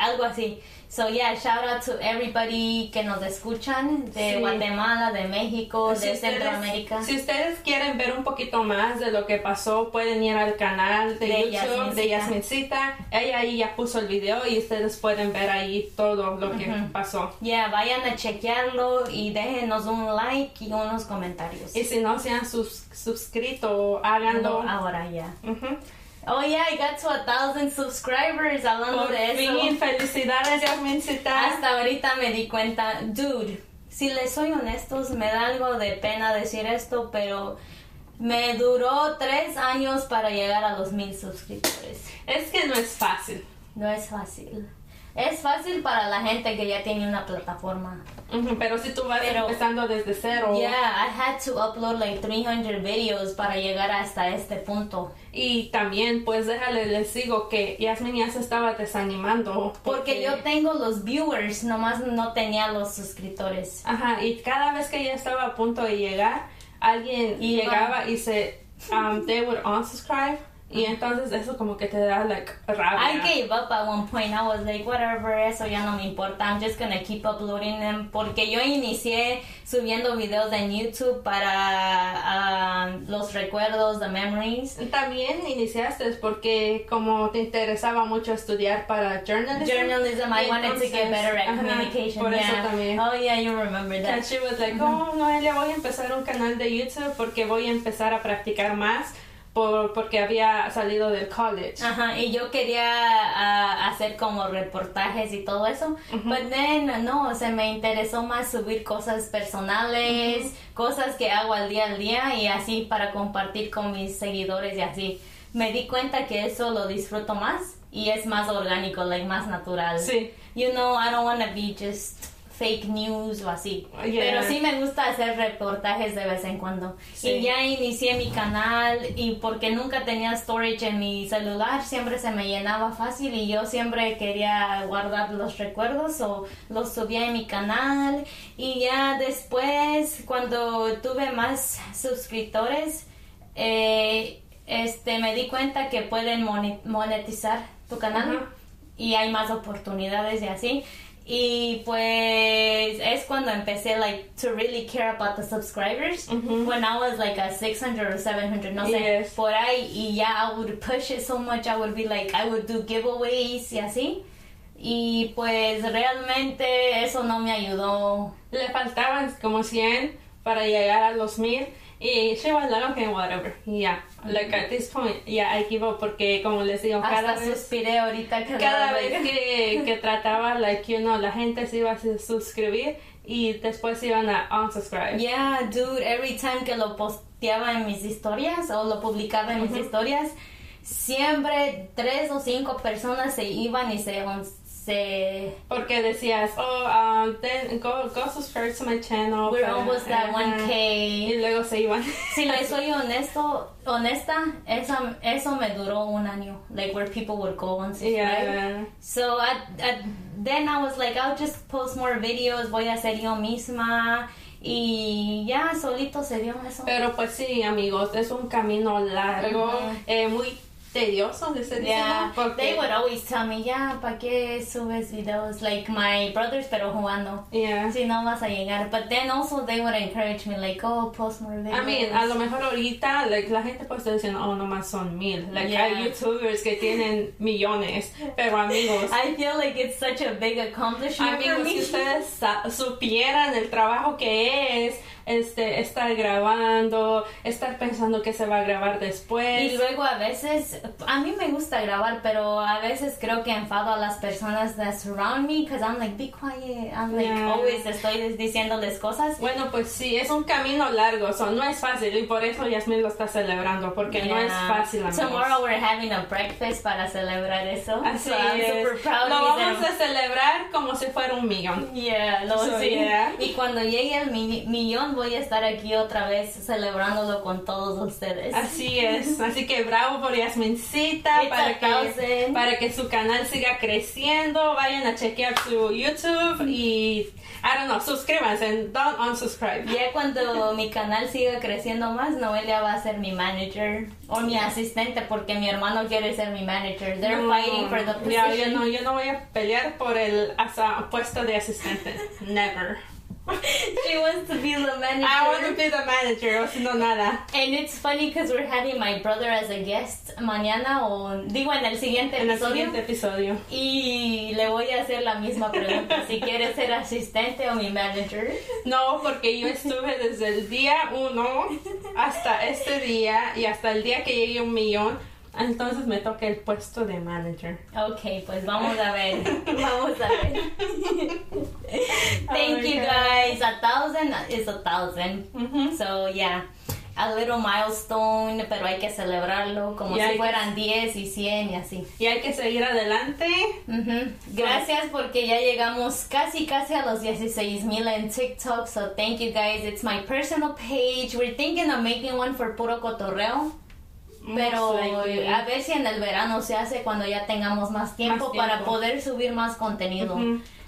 algo 0.00 0.24
así. 0.24 0.60
So 0.88 1.08
yeah, 1.08 1.34
shout 1.34 1.64
out 1.68 1.82
to 1.86 1.98
everybody 2.00 2.90
que 2.92 3.02
nos 3.02 3.20
escuchan 3.22 4.04
de 4.12 4.34
Sí. 4.34 4.40
Guatemala, 4.40 5.10
de 5.12 5.26
México, 5.28 5.94
Si 5.94 6.06
de 6.06 6.12
ustedes- 6.14 6.20
Centroamérica. 6.38 7.02
Si 7.02 7.16
ustedes 7.16 7.58
quieren 7.64 7.98
ver 7.98 8.12
un 8.16 8.22
poquito 8.24 8.62
más 8.62 9.00
de 9.00 9.10
lo 9.10 9.26
que 9.26 9.36
pasó, 9.38 9.90
pueden 9.90 10.22
ir 10.22 10.36
al 10.36 10.56
canal 10.56 11.18
de, 11.18 11.26
De 11.26 11.38
YouTube 11.50 11.52
Yasmincita. 11.52 11.94
de 12.00 12.08
Yasmincita. 12.08 12.98
Ella 13.10 13.38
ahí 13.40 13.56
ya 13.58 13.74
puso 13.76 13.98
el 13.98 14.06
video 14.06 14.46
y 14.46 14.58
ustedes 14.58 14.96
pueden 14.96 15.32
ver 15.32 15.50
ahí 15.50 15.92
todo 15.96 16.36
lo 16.36 16.52
que 16.56 16.72
pasó. 16.92 17.32
Yeah, 17.42 17.68
vayan 17.68 18.02
a 18.02 18.14
chequearlo 18.16 19.10
y 19.10 19.32
déjenos 19.32 19.86
un 19.86 20.06
like 20.14 20.64
y 20.64 20.68
unos 20.72 21.04
comentarios. 21.04 21.74
Y 21.76 21.84
si 21.84 21.98
no 21.98 22.18
se 22.20 22.30
han 22.30 22.46
sus- 22.48 22.84
suscrito, 22.94 24.00
háganlo. 24.04 24.62
Ahora 24.66 25.10
ya. 25.10 25.34
Oh 26.28 26.44
yeah, 26.44 26.64
I 26.68 26.76
got 26.76 26.98
to 26.98 27.08
a 27.08 27.24
thousand 27.24 27.70
subscribers 27.70 28.64
hablando 28.64 29.06
Por 29.06 29.12
de 29.12 29.32
eso. 29.32 29.60
fin, 29.60 29.78
felicidades 29.78 30.60
Yasmincita. 30.60 31.46
Hasta 31.46 31.78
ahorita 31.78 32.16
me 32.16 32.32
di 32.32 32.48
cuenta, 32.48 33.00
dude, 33.02 33.62
si 33.88 34.10
les 34.10 34.32
soy 34.32 34.52
honestos, 34.52 35.10
me 35.10 35.26
da 35.26 35.46
algo 35.46 35.78
de 35.78 35.92
pena 35.92 36.34
decir 36.34 36.66
esto, 36.66 37.10
pero 37.12 37.58
me 38.18 38.54
duró 38.56 39.16
tres 39.18 39.56
años 39.56 40.02
para 40.06 40.30
llegar 40.30 40.64
a 40.64 40.76
los 40.76 40.92
mil 40.92 41.16
suscriptores. 41.16 42.08
Es 42.26 42.50
que 42.50 42.66
no 42.66 42.74
es 42.74 42.88
fácil. 42.88 43.44
No 43.76 43.88
es 43.88 44.08
fácil. 44.08 44.68
Es 45.16 45.40
fácil 45.40 45.82
para 45.82 46.08
la 46.08 46.20
gente 46.20 46.56
que 46.56 46.66
ya 46.68 46.82
tiene 46.82 47.08
una 47.08 47.24
plataforma. 47.24 48.04
Ujú, 48.32 48.56
Pero 48.58 48.76
si 48.76 48.92
tú 48.92 49.04
vas 49.08 49.20
Pero- 49.20 49.46
empezando 49.46 49.88
desde 49.88 50.12
cero 50.14 50.52
Yeah, 50.56 50.70
I 50.70 51.08
had 51.18 51.38
to 51.44 51.52
upload 51.52 51.98
like 51.98 52.18
300 52.20 52.82
videos 52.82 53.32
para 53.32 53.56
llegar 53.56 53.90
hasta 53.90 54.28
este 54.28 54.56
punto. 54.56 55.12
y 55.32 55.68
también 55.70 56.24
pues 56.24 56.46
déjale 56.46 56.86
les 56.86 57.12
digo 57.14 57.48
que 57.48 57.76
Yasmin 57.78 58.16
ya 58.16 58.30
se 58.30 58.40
estaba 58.40 58.72
desanimando 58.74 59.72
Porque 59.84 60.22
yo 60.22 60.36
tengo 60.42 60.72
los 60.74 61.04
viewers, 61.04 61.62
nomás 61.64 62.00
no 62.00 62.32
tenía 62.32 62.68
los 62.68 62.94
suscriptores. 62.94 63.82
Ajá, 63.86 64.22
y 64.24 64.38
cada 64.38 64.72
vez 64.72 64.88
que 64.88 64.98
ella 65.00 65.14
estaba 65.14 65.44
a 65.44 65.54
punto 65.54 65.82
de 65.82 65.96
llegar, 65.98 66.46
alguien 66.80 67.36
Iba. 67.42 67.62
llegaba 67.64 68.08
y 68.08 68.16
se, 68.16 68.60
um, 68.90 69.24
they 69.26 69.42
would 69.42 69.58
unsubscribe, 69.64 70.38
y 70.68 70.84
entonces 70.84 71.32
eso 71.32 71.56
como 71.56 71.76
que 71.76 71.86
te 71.86 71.98
da, 71.98 72.24
like, 72.24 72.52
rabia. 72.66 72.98
I 72.98 73.18
gave 73.20 73.52
up 73.52 73.70
at 73.70 73.86
one 73.86 74.08
point. 74.08 74.34
I 74.34 74.42
was 74.42 74.64
like, 74.64 74.84
whatever, 74.84 75.32
eso 75.32 75.64
ya 75.66 75.84
no 75.84 75.96
me 75.96 76.08
importa. 76.08 76.44
I'm 76.44 76.60
just 76.60 76.76
gonna 76.76 77.02
keep 77.04 77.24
uploading 77.24 77.78
them. 77.78 78.10
Porque 78.10 78.50
yo 78.50 78.60
inicié 78.60 79.42
subiendo 79.64 80.16
videos 80.16 80.52
en 80.52 80.72
YouTube 80.72 81.22
para 81.22 82.88
um, 82.88 83.06
los 83.08 83.32
recuerdos, 83.32 84.00
the 84.00 84.08
memories. 84.08 84.76
También 84.90 85.46
iniciaste 85.46 86.04
porque 86.20 86.84
como 86.88 87.30
te 87.30 87.38
interesaba 87.38 88.04
mucho 88.04 88.32
estudiar 88.32 88.88
para 88.88 89.22
journalism. 89.24 89.70
Journalism, 89.70 90.32
I 90.32 90.48
wanted 90.48 90.80
to 90.80 90.88
get 90.88 91.10
better 91.10 91.38
at 91.38 91.56
communication. 91.56 92.22
Por 92.22 92.34
eso 92.34 92.52
yeah. 92.52 92.62
también. 92.64 92.98
Oh, 92.98 93.14
yeah, 93.14 93.40
you 93.40 93.56
remember 93.56 93.94
And 93.94 94.04
that. 94.04 94.24
she 94.24 94.40
was 94.40 94.58
like, 94.58 94.74
oh, 94.80 95.14
Noelia, 95.16 95.54
voy 95.54 95.70
a 95.70 95.74
empezar 95.76 96.12
un 96.12 96.24
canal 96.24 96.58
de 96.58 96.76
YouTube 96.76 97.14
porque 97.16 97.46
voy 97.46 97.66
a 97.66 97.70
empezar 97.70 98.12
a 98.12 98.20
practicar 98.20 98.76
más 98.76 99.14
por, 99.56 99.94
porque 99.94 100.18
había 100.18 100.70
salido 100.70 101.08
del 101.08 101.30
college. 101.30 101.82
Ajá, 101.82 102.18
y 102.18 102.30
yo 102.30 102.50
quería 102.50 102.84
ah, 102.84 103.88
hacer 103.88 104.14
como 104.16 104.46
reportajes 104.48 105.32
y 105.32 105.46
todo 105.46 105.66
eso, 105.66 105.96
but 106.24 106.50
then 106.50 107.02
no, 107.02 107.34
se 107.34 107.48
me 107.48 107.72
interesó 107.72 108.22
más 108.22 108.50
subir 108.50 108.84
cosas 108.84 109.30
personales, 109.30 110.52
cosas 110.74 111.16
que 111.16 111.30
hago 111.30 111.54
al 111.54 111.70
día 111.70 111.86
al 111.86 111.96
día 111.96 112.34
y 112.34 112.48
así 112.48 112.82
para 112.82 113.12
compartir 113.12 113.70
con 113.70 113.92
mis 113.92 114.18
seguidores 114.18 114.76
y 114.76 114.82
así. 114.82 115.22
Me 115.54 115.72
di 115.72 115.86
cuenta 115.86 116.26
que 116.26 116.44
eso 116.44 116.72
lo 116.72 116.86
disfruto 116.86 117.34
más 117.34 117.78
y 117.90 118.10
es 118.10 118.26
más 118.26 118.50
orgánico, 118.50 119.04
like 119.04 119.24
más 119.24 119.46
natural. 119.46 119.98
Sí. 119.98 120.34
You 120.54 120.72
know, 120.72 120.98
I 120.98 121.10
don't 121.10 121.24
want 121.24 121.40
to 121.40 121.54
be 121.54 121.74
just 121.74 122.35
fake 122.58 122.86
news 122.86 123.42
o 123.42 123.50
así. 123.50 123.86
Yeah. 124.04 124.24
Pero 124.24 124.42
sí 124.44 124.60
me 124.60 124.80
gusta 124.80 125.10
hacer 125.10 125.36
reportajes 125.36 126.14
de 126.14 126.24
vez 126.24 126.44
en 126.44 126.58
cuando. 126.58 126.96
Sí. 127.14 127.28
Y 127.28 127.42
ya 127.42 127.64
inicié 127.64 128.14
mi 128.14 128.30
canal 128.30 128.98
y 129.14 129.32
porque 129.34 129.70
nunca 129.72 130.04
tenía 130.04 130.34
storage 130.36 130.88
en 130.88 130.98
mi 130.98 131.28
celular, 131.28 131.84
siempre 131.84 132.18
se 132.18 132.30
me 132.30 132.48
llenaba 132.48 132.92
fácil 132.92 133.34
y 133.34 133.46
yo 133.46 133.66
siempre 133.66 134.16
quería 134.16 134.84
guardar 134.86 135.32
los 135.32 135.58
recuerdos 135.58 136.20
o 136.20 136.46
los 136.68 136.94
subía 136.94 137.26
en 137.26 137.34
mi 137.34 137.46
canal. 137.46 138.24
Y 138.56 138.80
ya 138.80 139.18
después, 139.18 140.22
cuando 140.24 140.94
tuve 141.02 141.32
más 141.32 141.78
suscriptores, 141.94 143.06
eh, 143.54 144.42
este, 144.66 145.18
me 145.18 145.34
di 145.34 145.46
cuenta 145.48 145.90
que 145.90 146.02
pueden 146.02 146.44
monetizar 146.84 147.66
tu 147.88 147.98
canal 147.98 148.48
y 148.96 149.14
hay 149.14 149.30
más 149.30 149.50
oportunidades 149.50 150.42
y 150.42 150.48
así. 150.48 150.84
Y 151.28 151.82
pues 151.84 153.00
es 153.02 153.24
cuando 153.26 153.50
empecé 153.50 153.98
like 153.98 154.30
to 154.40 154.52
really 154.54 154.86
care 154.86 155.10
about 155.10 155.34
the 155.34 155.42
subscribers. 155.42 156.28
Ujú. 156.28 156.64
When 156.66 156.84
I 156.84 156.98
was 156.98 157.18
like 157.18 157.36
a 157.36 157.52
600 157.52 158.06
or 158.14 158.16
700, 158.16 158.72
no 158.74 158.84
sé, 158.86 158.92
Yes. 159.00 159.34
por 159.34 159.50
ahí 159.52 159.90
y 159.92 160.14
ya 160.14 160.26
I 160.52 160.56
would 160.56 160.80
push 160.80 161.10
it 161.10 161.22
so 161.22 161.36
much, 161.38 161.66
I 161.66 161.76
would 161.76 161.94
be 161.96 162.06
like 162.06 162.32
I 162.32 162.48
would 162.48 162.66
do 162.68 162.84
giveaways 162.84 163.72
y 163.72 163.78
así. 163.80 164.22
Y 164.78 165.32
pues 165.34 165.82
realmente 165.82 167.02
eso 167.02 167.24
no 167.24 167.40
me 167.40 167.50
ayudó. 167.50 168.32
Le 168.52 168.68
faltaban 168.68 169.34
como 169.42 169.64
100 169.64 170.16
para 170.44 170.64
llegar 170.64 171.02
a 171.02 171.16
los 171.16 171.38
1000 171.40 171.66
y 171.98 172.36
she 172.36 172.52
was 172.52 172.70
like, 172.70 172.90
okay, 172.90 173.08
whatever. 173.08 173.54
Yeah, 173.64 174.00
like 174.26 174.52
at 174.52 174.68
this 174.68 174.90
point, 174.90 175.16
yeah, 175.26 175.50
I 175.50 175.64
give 175.68 175.82
up 175.82 175.98
porque 175.98 176.42
como 176.42 176.62
les 176.62 176.82
digo, 176.82 177.00
cada 177.00 177.32
Hasta 177.32 177.40
vez, 177.40 177.54
suspiré 177.54 177.98
ahorita 177.98 178.44
que 178.44 178.58
cada 178.58 178.92
vez 178.92 179.22
que, 179.22 179.82
que 179.84 179.96
trataba, 180.02 180.58
like, 180.58 180.86
you 180.92 180.98
know, 180.98 181.18
la 181.18 181.32
gente 181.32 181.66
se 181.66 181.78
iba 181.78 181.92
a 181.92 181.98
suscribir 182.18 182.96
y 183.24 183.54
después 183.54 183.98
se 183.98 184.08
iban 184.08 184.28
a 184.28 184.48
unsubscribe. 184.62 185.18
Yeah, 185.18 185.70
dude, 185.72 186.02
every 186.02 186.36
time 186.36 186.64
que 186.64 186.76
lo 186.76 186.96
posteaba 186.96 187.72
en 187.72 187.86
mis 187.86 188.04
historias 188.04 188.70
o 188.70 188.84
lo 188.84 189.00
publicaba 189.00 189.54
en 189.54 189.62
mis 189.62 189.76
historias, 189.76 190.32
siempre 190.82 191.90
tres 191.94 192.30
o 192.30 192.40
cinco 192.40 192.76
personas 192.76 193.34
se 193.34 193.44
iban 193.44 193.90
y 193.90 193.98
se... 193.98 194.22
se 194.86 195.52
Porque 195.68 196.00
decías, 196.00 196.52
oh, 196.56 196.84
um, 196.86 197.36
then 197.40 197.80
go, 197.80 198.08
go 198.14 198.28
subscribe 198.32 198.72
to 198.72 198.84
my 198.84 199.00
channel. 199.00 199.50
we're 199.50 199.62
para- 199.64 199.74
almost 199.74 200.06
at 200.08 200.30
ajá. 200.30 200.58
1K. 200.58 201.28
Y 201.28 201.34
luego 201.40 201.64
se 201.64 201.80
iban. 201.80 202.04
Si 202.34 202.44
le 202.44 202.64
soy 202.68 202.92
honesto, 202.92 203.74
honesta, 203.84 204.44
eso, 204.66 204.94
eso 205.22 205.56
me 205.56 205.70
duró 205.70 206.04
un 206.06 206.26
año. 206.28 206.60
Like 206.70 206.94
where 206.94 207.08
people 207.08 207.36
would 207.38 207.56
go 207.56 207.80
and 207.80 207.94
subscribe. 207.96 208.14
Yeah. 208.14 208.84
So 209.00 209.40
at, 209.40 209.56
at, 209.80 210.04
then 210.38 210.68
I 210.68 210.80
was 210.80 210.96
like, 210.96 211.16
I'll 211.16 211.36
just 211.36 211.66
post 211.68 211.96
more 211.96 212.14
videos, 212.20 212.70
voy 212.70 212.86
a 212.86 212.96
ser 212.96 213.16
yo 213.20 213.34
misma. 213.34 214.28
Y 214.62 215.44
ya 215.48 215.72
solito 215.74 216.22
se 216.24 216.38
dio 216.40 216.54
eso. 216.66 216.84
Pero 216.86 217.12
pues 217.14 217.32
sí, 217.32 217.62
amigos, 217.62 218.14
es 218.14 218.30
un 218.30 218.48
camino 218.48 219.00
largo, 219.00 219.70
eh, 220.06 220.28
muy 220.28 220.56
tedioso, 220.96 221.54
les 221.54 221.70
he 221.70 221.82
Yeah, 221.86 222.32
porque 222.34 222.56
they 222.56 222.74
would 222.76 222.90
always 222.90 223.22
tell 223.24 223.46
me, 223.46 223.62
yeah, 223.62 223.98
¿para 224.00 224.18
qué 224.18 224.62
subes 224.64 225.12
videos? 225.12 225.60
Like 225.62 225.88
my 225.88 226.30
brothers, 226.32 226.66
pero 226.70 226.92
jugando. 226.92 227.44
Yeah. 227.52 227.90
Si 227.92 228.04
no 228.06 228.24
vas 228.24 228.42
a 228.42 228.48
llegar. 228.48 228.90
But 228.90 229.08
then 229.08 229.30
also 229.30 229.64
they 229.66 229.80
would 229.80 229.94
encourage 229.94 230.46
me, 230.46 230.56
like, 230.56 230.80
oh, 230.82 231.12
post 231.16 231.40
more 231.42 231.52
videos. 231.52 231.74
I 231.74 231.84
mean, 231.84 232.12
a 232.12 232.26
lo 232.26 232.34
mejor 232.34 232.62
ahorita 232.62 233.30
like, 233.30 233.50
la 233.50 233.62
gente 233.62 233.84
puede 233.84 233.98
estar 234.00 234.14
diciendo, 234.14 234.40
oh, 234.42 234.54
nomás 234.56 234.86
son 234.86 235.18
mil. 235.18 235.46
Like, 235.52 235.70
Yeah. 235.70 235.84
hay 235.84 236.04
youtubers 236.04 236.62
que 236.62 236.76
tienen 236.76 237.34
millones, 237.38 238.12
pero 238.36 238.56
amigos, 238.56 239.10
I 239.12 239.34
feel 239.34 239.56
like 239.58 239.76
it's 239.76 239.98
such 239.98 240.20
a 240.22 240.32
big 240.34 240.58
accomplishment 240.58 241.40
for 241.42 241.52
amigos, 241.52 241.64
me. 241.64 241.70
si 241.72 241.80
ustedes 241.80 242.74
supieran 242.74 243.54
el 243.54 243.68
trabajo 243.70 244.16
que 244.16 244.86
es 244.86 244.94
este, 245.26 245.80
estar 245.80 246.14
grabando, 246.14 247.24
estar 247.44 247.78
pensando 247.78 248.22
que 248.22 248.32
se 248.32 248.46
va 248.46 248.58
a 248.60 248.62
grabar 248.62 248.98
después. 249.00 249.72
Y 249.72 249.76
luego 249.76 250.02
a 250.02 250.18
veces, 250.18 250.80
a 251.06 251.20
mí 251.20 251.34
me 251.38 251.48
gusta 251.48 251.80
grabar, 251.82 252.20
pero 252.22 252.60
a 252.60 252.78
veces 252.80 253.16
creo 253.20 253.42
que 253.42 253.50
enfado 253.50 253.92
a 253.94 253.96
las 253.98 254.14
personas 254.16 254.76
that 254.76 254.94
surround 254.94 255.46
me, 255.48 255.62
because 255.64 255.82
I'm 255.82 255.98
like, 255.98 256.16
be 256.16 256.30
quiet. 256.30 256.92
I'm 256.94 257.14
like, 257.14 257.26
Yeah. 257.26 257.52
always 257.52 257.84
estoy 257.84 258.34
diciéndoles 258.36 258.98
cosas. 259.00 259.38
Bueno, 259.40 259.68
pues 259.70 259.90
sí, 259.90 260.16
es 260.16 260.30
un 260.30 260.44
camino 260.44 260.90
largo, 260.90 261.32
so, 261.32 261.50
no 261.50 261.62
es 261.64 261.78
fácil 261.78 262.16
y 262.16 262.22
por 262.22 262.44
eso 262.44 262.66
Yasmin 262.68 263.02
lo 263.02 263.08
está 263.08 263.26
celebrando, 263.26 263.94
porque 263.94 264.22
no 264.24 264.38
es 264.38 264.52
fácil. 264.68 265.02
amigos. 265.02 265.16
Tomorrow 265.18 265.62
we're 265.62 265.76
having 265.84 266.12
a 266.12 266.20
breakfast 266.30 266.82
para 266.84 267.08
celebrar 267.08 267.66
eso. 267.66 268.00
Así 268.04 268.30
So 268.30 268.36
I'm 268.36 268.60
es. 268.60 268.66
super 268.78 269.00
proud 269.02 269.28
Lo 269.28 269.42
vamos 269.44 269.80
them. 269.80 269.84
a 269.92 269.96
celebrar 269.96 270.70
como 270.72 270.94
si 270.94 271.06
fuera 271.06 271.34
un 271.34 271.48
millón. 271.48 271.92
Yeah, 271.94 272.44
no, 272.44 272.58
So, 272.58 272.78
sí. 272.78 272.90
yeah. 272.90 273.32
Y 273.40 273.52
cuando 273.54 273.82
llegue 273.82 274.18
el 274.18 274.30
mi- 274.30 274.64
millón 274.68 275.15
voy 275.16 275.34
a 275.34 275.40
estar 275.40 275.64
aquí 275.64 275.94
otra 275.94 276.28
vez 276.28 276.52
celebrándolo 276.64 277.42
con 277.42 277.64
todos 277.64 277.98
ustedes. 278.06 278.54
Así 278.54 279.00
es, 279.00 279.40
así 279.40 279.66
que 279.66 279.82
bravo 279.82 280.20
por 280.20 280.34
Yasmincita 280.36 281.42
It's 281.42 281.50
para 281.50 281.78
que, 281.80 282.50
para 282.52 282.78
que 282.78 282.92
su 282.92 283.08
canal 283.08 283.44
siga 283.46 283.78
creciendo. 283.80 284.74
Vayan 284.74 285.06
a 285.06 285.14
chequear 285.16 285.58
su 285.58 285.90
YouTube 285.92 286.66
y, 286.68 287.28
I 287.64 287.78
don't 287.78 287.86
know, 287.88 288.00
suscríbanse, 288.00 288.88
don't 288.92 289.18
unsubscribe. 289.18 289.86
Ya 289.86 290.12
cuando 290.12 290.74
mi 290.74 290.90
canal 290.90 291.28
siga 291.28 291.58
creciendo 291.58 292.10
más, 292.12 292.36
Noelia 292.36 292.80
va 292.80 292.92
a 292.92 293.02
ser 293.02 293.18
mi 293.18 293.32
manager 293.32 294.08
o 294.28 294.40
mi 294.40 294.56
asistente 294.56 295.22
porque 295.22 295.54
mi 295.56 295.68
hermano 295.68 296.06
quiere 296.06 296.34
ser 296.36 296.50
mi 296.50 296.62
manager. 296.62 297.18
They're 297.20 297.36
No, 297.42 297.48
fighting 297.48 297.88
for 297.88 298.04
the 298.04 298.12
position. 298.12 298.30
ya, 298.30 298.54
yo, 298.54 298.66
no, 298.78 298.86
yo 298.86 299.02
no 299.02 299.14
voy 299.14 299.28
a 299.28 299.46
pelear 299.52 299.96
por 299.98 300.16
el 300.16 300.52
puesto 301.10 301.42
de 301.44 301.56
asistente. 301.56 302.14
Never. 302.40 302.98
She 304.06 304.18
wants 304.18 304.48
to 304.50 304.56
be 304.60 304.74
the 304.74 304.96
manager. 304.98 305.26
I 305.28 305.48
want 305.48 305.66
to 305.66 305.72
be 305.82 305.88
the 305.88 306.04
manager, 306.04 306.58
o 306.62 306.66
si 306.66 306.80
no, 306.82 306.94
nada. 306.94 307.44
And 307.54 307.74
it's 307.74 307.98
funny 307.98 308.28
because 308.28 308.50
we're 308.50 308.66
having 308.66 308.98
my 308.98 309.18
brother 309.20 309.48
as 309.50 309.70
a 309.70 309.82
guest 309.84 310.32
mañana 310.40 311.06
o 311.08 311.42
digo 311.46 311.72
en 311.72 311.84
el 311.84 311.96
siguiente 311.98 312.36
En 312.36 312.50
el 312.50 312.56
episodio. 312.56 312.72
siguiente 312.74 312.98
episodio. 313.00 313.56
Y 313.70 314.52
le 314.56 314.68
voy 314.68 314.90
a 314.90 315.02
hacer 315.02 315.22
la 315.22 315.36
misma 315.36 315.70
pregunta, 315.70 316.24
si 316.26 316.40
quiere 316.40 316.74
ser 316.74 316.92
asistente 316.92 317.68
o 317.70 317.74
mi 317.74 317.90
manager. 317.90 318.52
No, 318.84 319.20
porque 319.22 319.58
yo 319.58 319.68
estuve 319.68 320.18
desde 320.18 320.48
el 320.48 320.68
día 320.68 320.94
uno 321.14 321.68
hasta 322.16 322.66
este 322.66 323.00
día 323.00 323.52
y 323.56 323.64
hasta 323.66 323.92
el 323.92 324.02
día 324.02 324.24
que 324.24 324.34
llegue 324.34 324.58
a 324.58 324.62
un 324.62 324.74
millón. 324.74 325.18
Entonces 325.58 326.06
me 326.06 326.18
toca 326.18 326.46
el 326.46 326.56
puesto 326.56 327.04
de 327.04 327.18
manager. 327.20 327.78
Ok, 327.96 328.44
pues 328.46 328.64
vamos 328.64 328.98
a 328.98 329.12
ver. 329.12 329.36
Vamos 329.66 330.20
a 330.20 330.28
ver. 330.28 330.62
Thank 332.46 332.78
Oh 332.78 332.80
my 332.82 332.88
you 332.88 333.00
God. 333.00 333.08
guys. 333.08 333.60
A 333.62 333.80
thousand 333.80 334.34
is 334.50 334.68
a 334.68 334.78
thousand. 334.82 335.46
Ujú. 335.54 335.96
So 335.96 336.28
yeah, 336.28 336.62
a 337.16 337.34
little 337.34 337.58
milestone, 337.58 338.64
pero 338.68 338.84
hay 338.86 338.98
que 338.98 339.08
celebrarlo 339.10 339.96
como 339.96 340.16
Y 340.16 340.20
si 340.20 340.28
que- 340.32 340.36
fueran 340.36 340.74
10 340.74 341.16
y 341.16 341.26
100 341.26 341.70
y 341.70 341.74
así. 341.74 342.06
Y 342.18 342.26
hay 342.26 342.40
que 342.40 342.52
seguir 342.52 342.84
adelante. 342.84 343.46
Gracias 344.48 345.06
porque 345.10 345.46
ya 345.46 345.58
llegamos 345.60 346.26
casi 346.28 346.66
casi 346.66 346.94
a 346.94 347.06
los 347.06 347.22
16 347.22 347.84
mil 347.84 348.06
en 348.06 348.28
TikTok. 348.28 348.86
So 348.86 349.12
thank 349.16 349.38
you 349.38 349.52
guys. 349.52 349.84
It's 349.84 350.02
my 350.04 350.20
personal 350.26 350.74
page. 350.74 351.34
We're 351.34 351.54
thinking 351.56 351.90
of 351.90 352.00
making 352.00 352.36
one 352.36 352.54
for 352.54 352.74
puro 352.76 353.00
cotorreo. 353.00 353.72
Pero 354.54 354.94
likely. 354.94 355.46
a 355.46 355.64
ver 355.64 355.82
si 355.82 355.92
en 355.92 356.06
el 356.06 356.20
verano 356.20 356.62
se 356.62 356.76
hace 356.76 357.02
cuando 357.02 357.26
ya 357.26 357.46
tengamos 357.46 357.90
más 357.90 358.16
tiempo, 358.16 358.52
Más 358.54 358.56
para 358.56 358.84
poder 358.84 359.20
subir 359.20 359.52
más 359.52 359.76
contenido. 359.76 360.38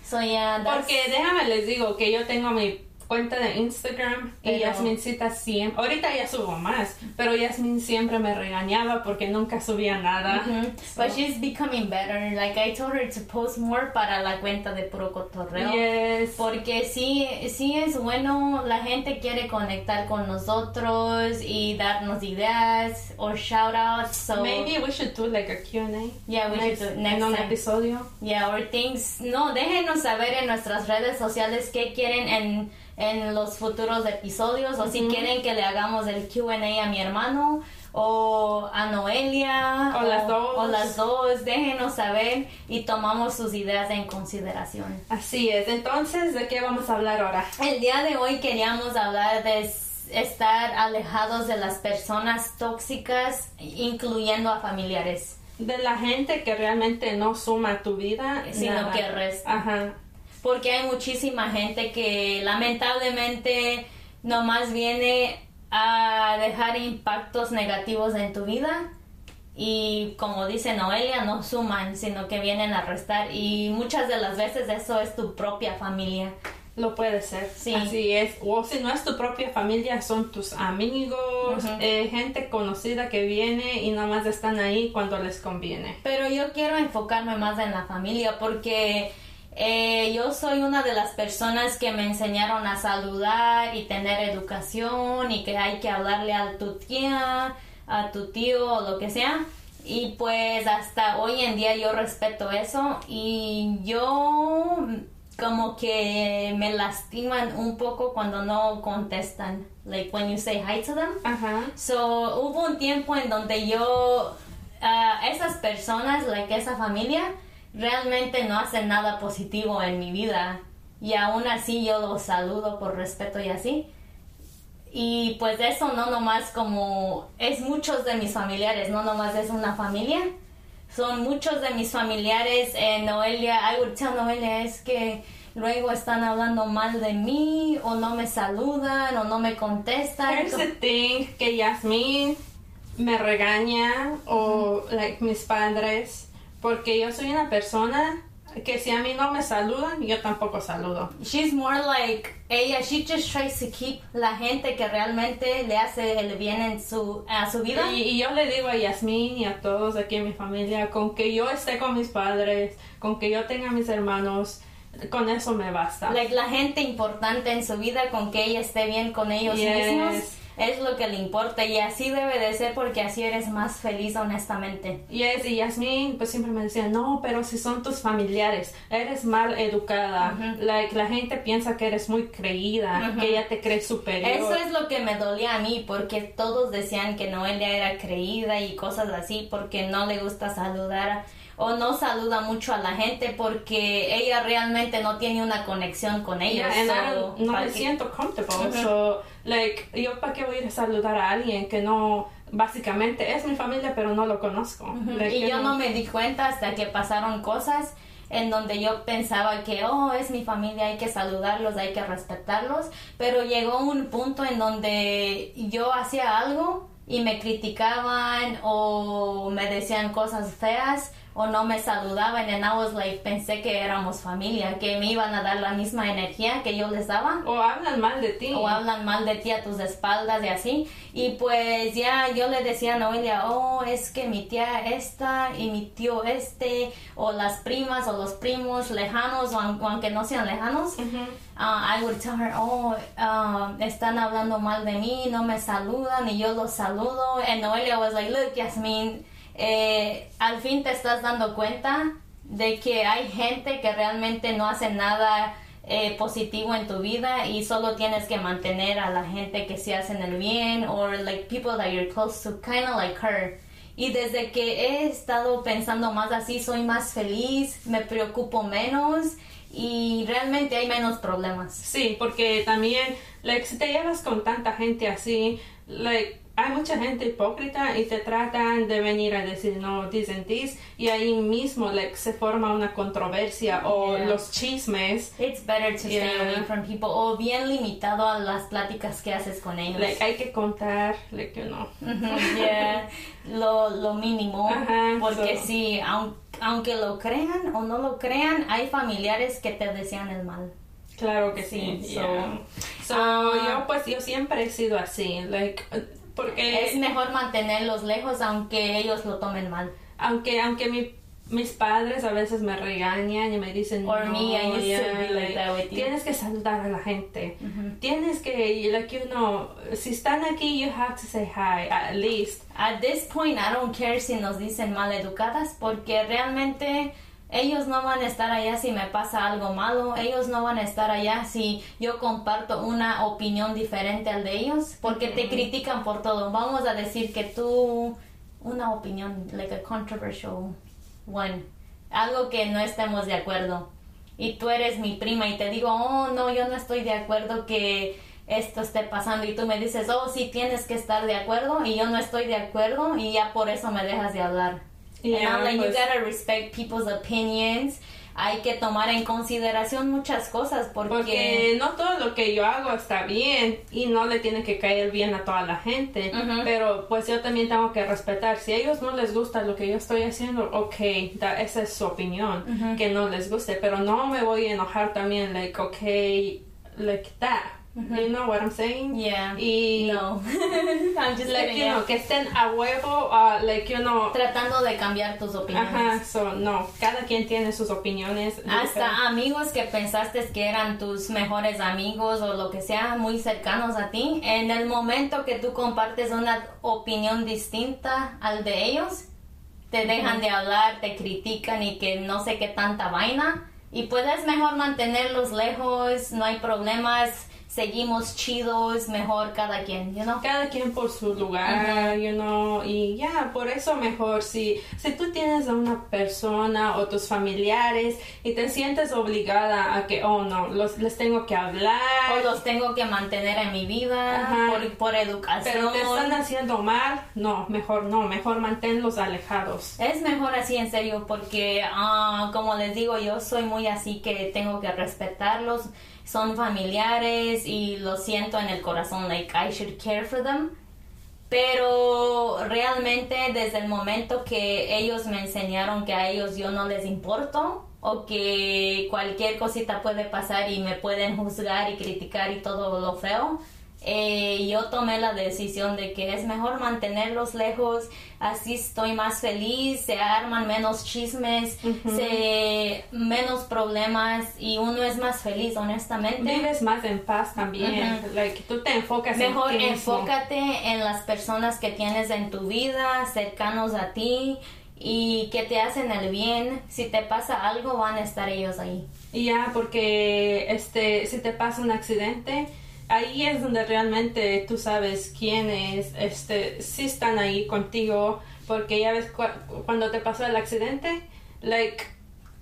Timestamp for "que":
1.96-2.10, 35.40-35.54, 56.44-56.54, 58.92-59.08, 61.92-62.40, 72.28-72.40, 83.10-83.26, 91.78-91.90, 95.42-95.58, 95.80-95.90, 99.00-99.10, 105.76-106.54, 134.80-135.22, 141.38-141.56, 148.64-148.78, 154.74-154.88, 161.14-161.32, 163.20-163.30, 168.32-168.44, 170.96-171.08, 181.76-181.86, 183.18-183.30, 184.88-185.00, 187.16-187.30, 201.68-201.82, 206.74-206.86, 209.64-209.84, 210.98-211.08, 211.94-212.04, 223.62-223.78, 224.80-224.98, 226.64-226.76, 234.10-234.26, 252.78-253.04, 253.80-253.92, 258.26-258.38, 259.66-259.76, 264.52-264.86, 289.22-289.32, 290.36-290.50, 299.60-299.70, 301.54-301.62, 316.22-316.32, 318.40-318.88, 337.32-337.44, 342.50-342.66, 347.66-348.20, 350.86-350.94, 358.60-358.74, 362.36-362.54, 364.62-364.78, 367.92-368.06, 369.74-369.88, 372.96-373.08, 382.06-382.14, 389.72-389.82, 390.52-390.68, 392.70-392.82, 395.44-395.58, 401.98-402.20, 420.06-420.24, 421.44-421.54, 422.94-423.04, 434.20-434.50, 434.80-434.90, 444.44-444.98, 446.04-446.12, 448.26-449.06, 456.12-456.32, 471.78-471.90, 475.50-475.64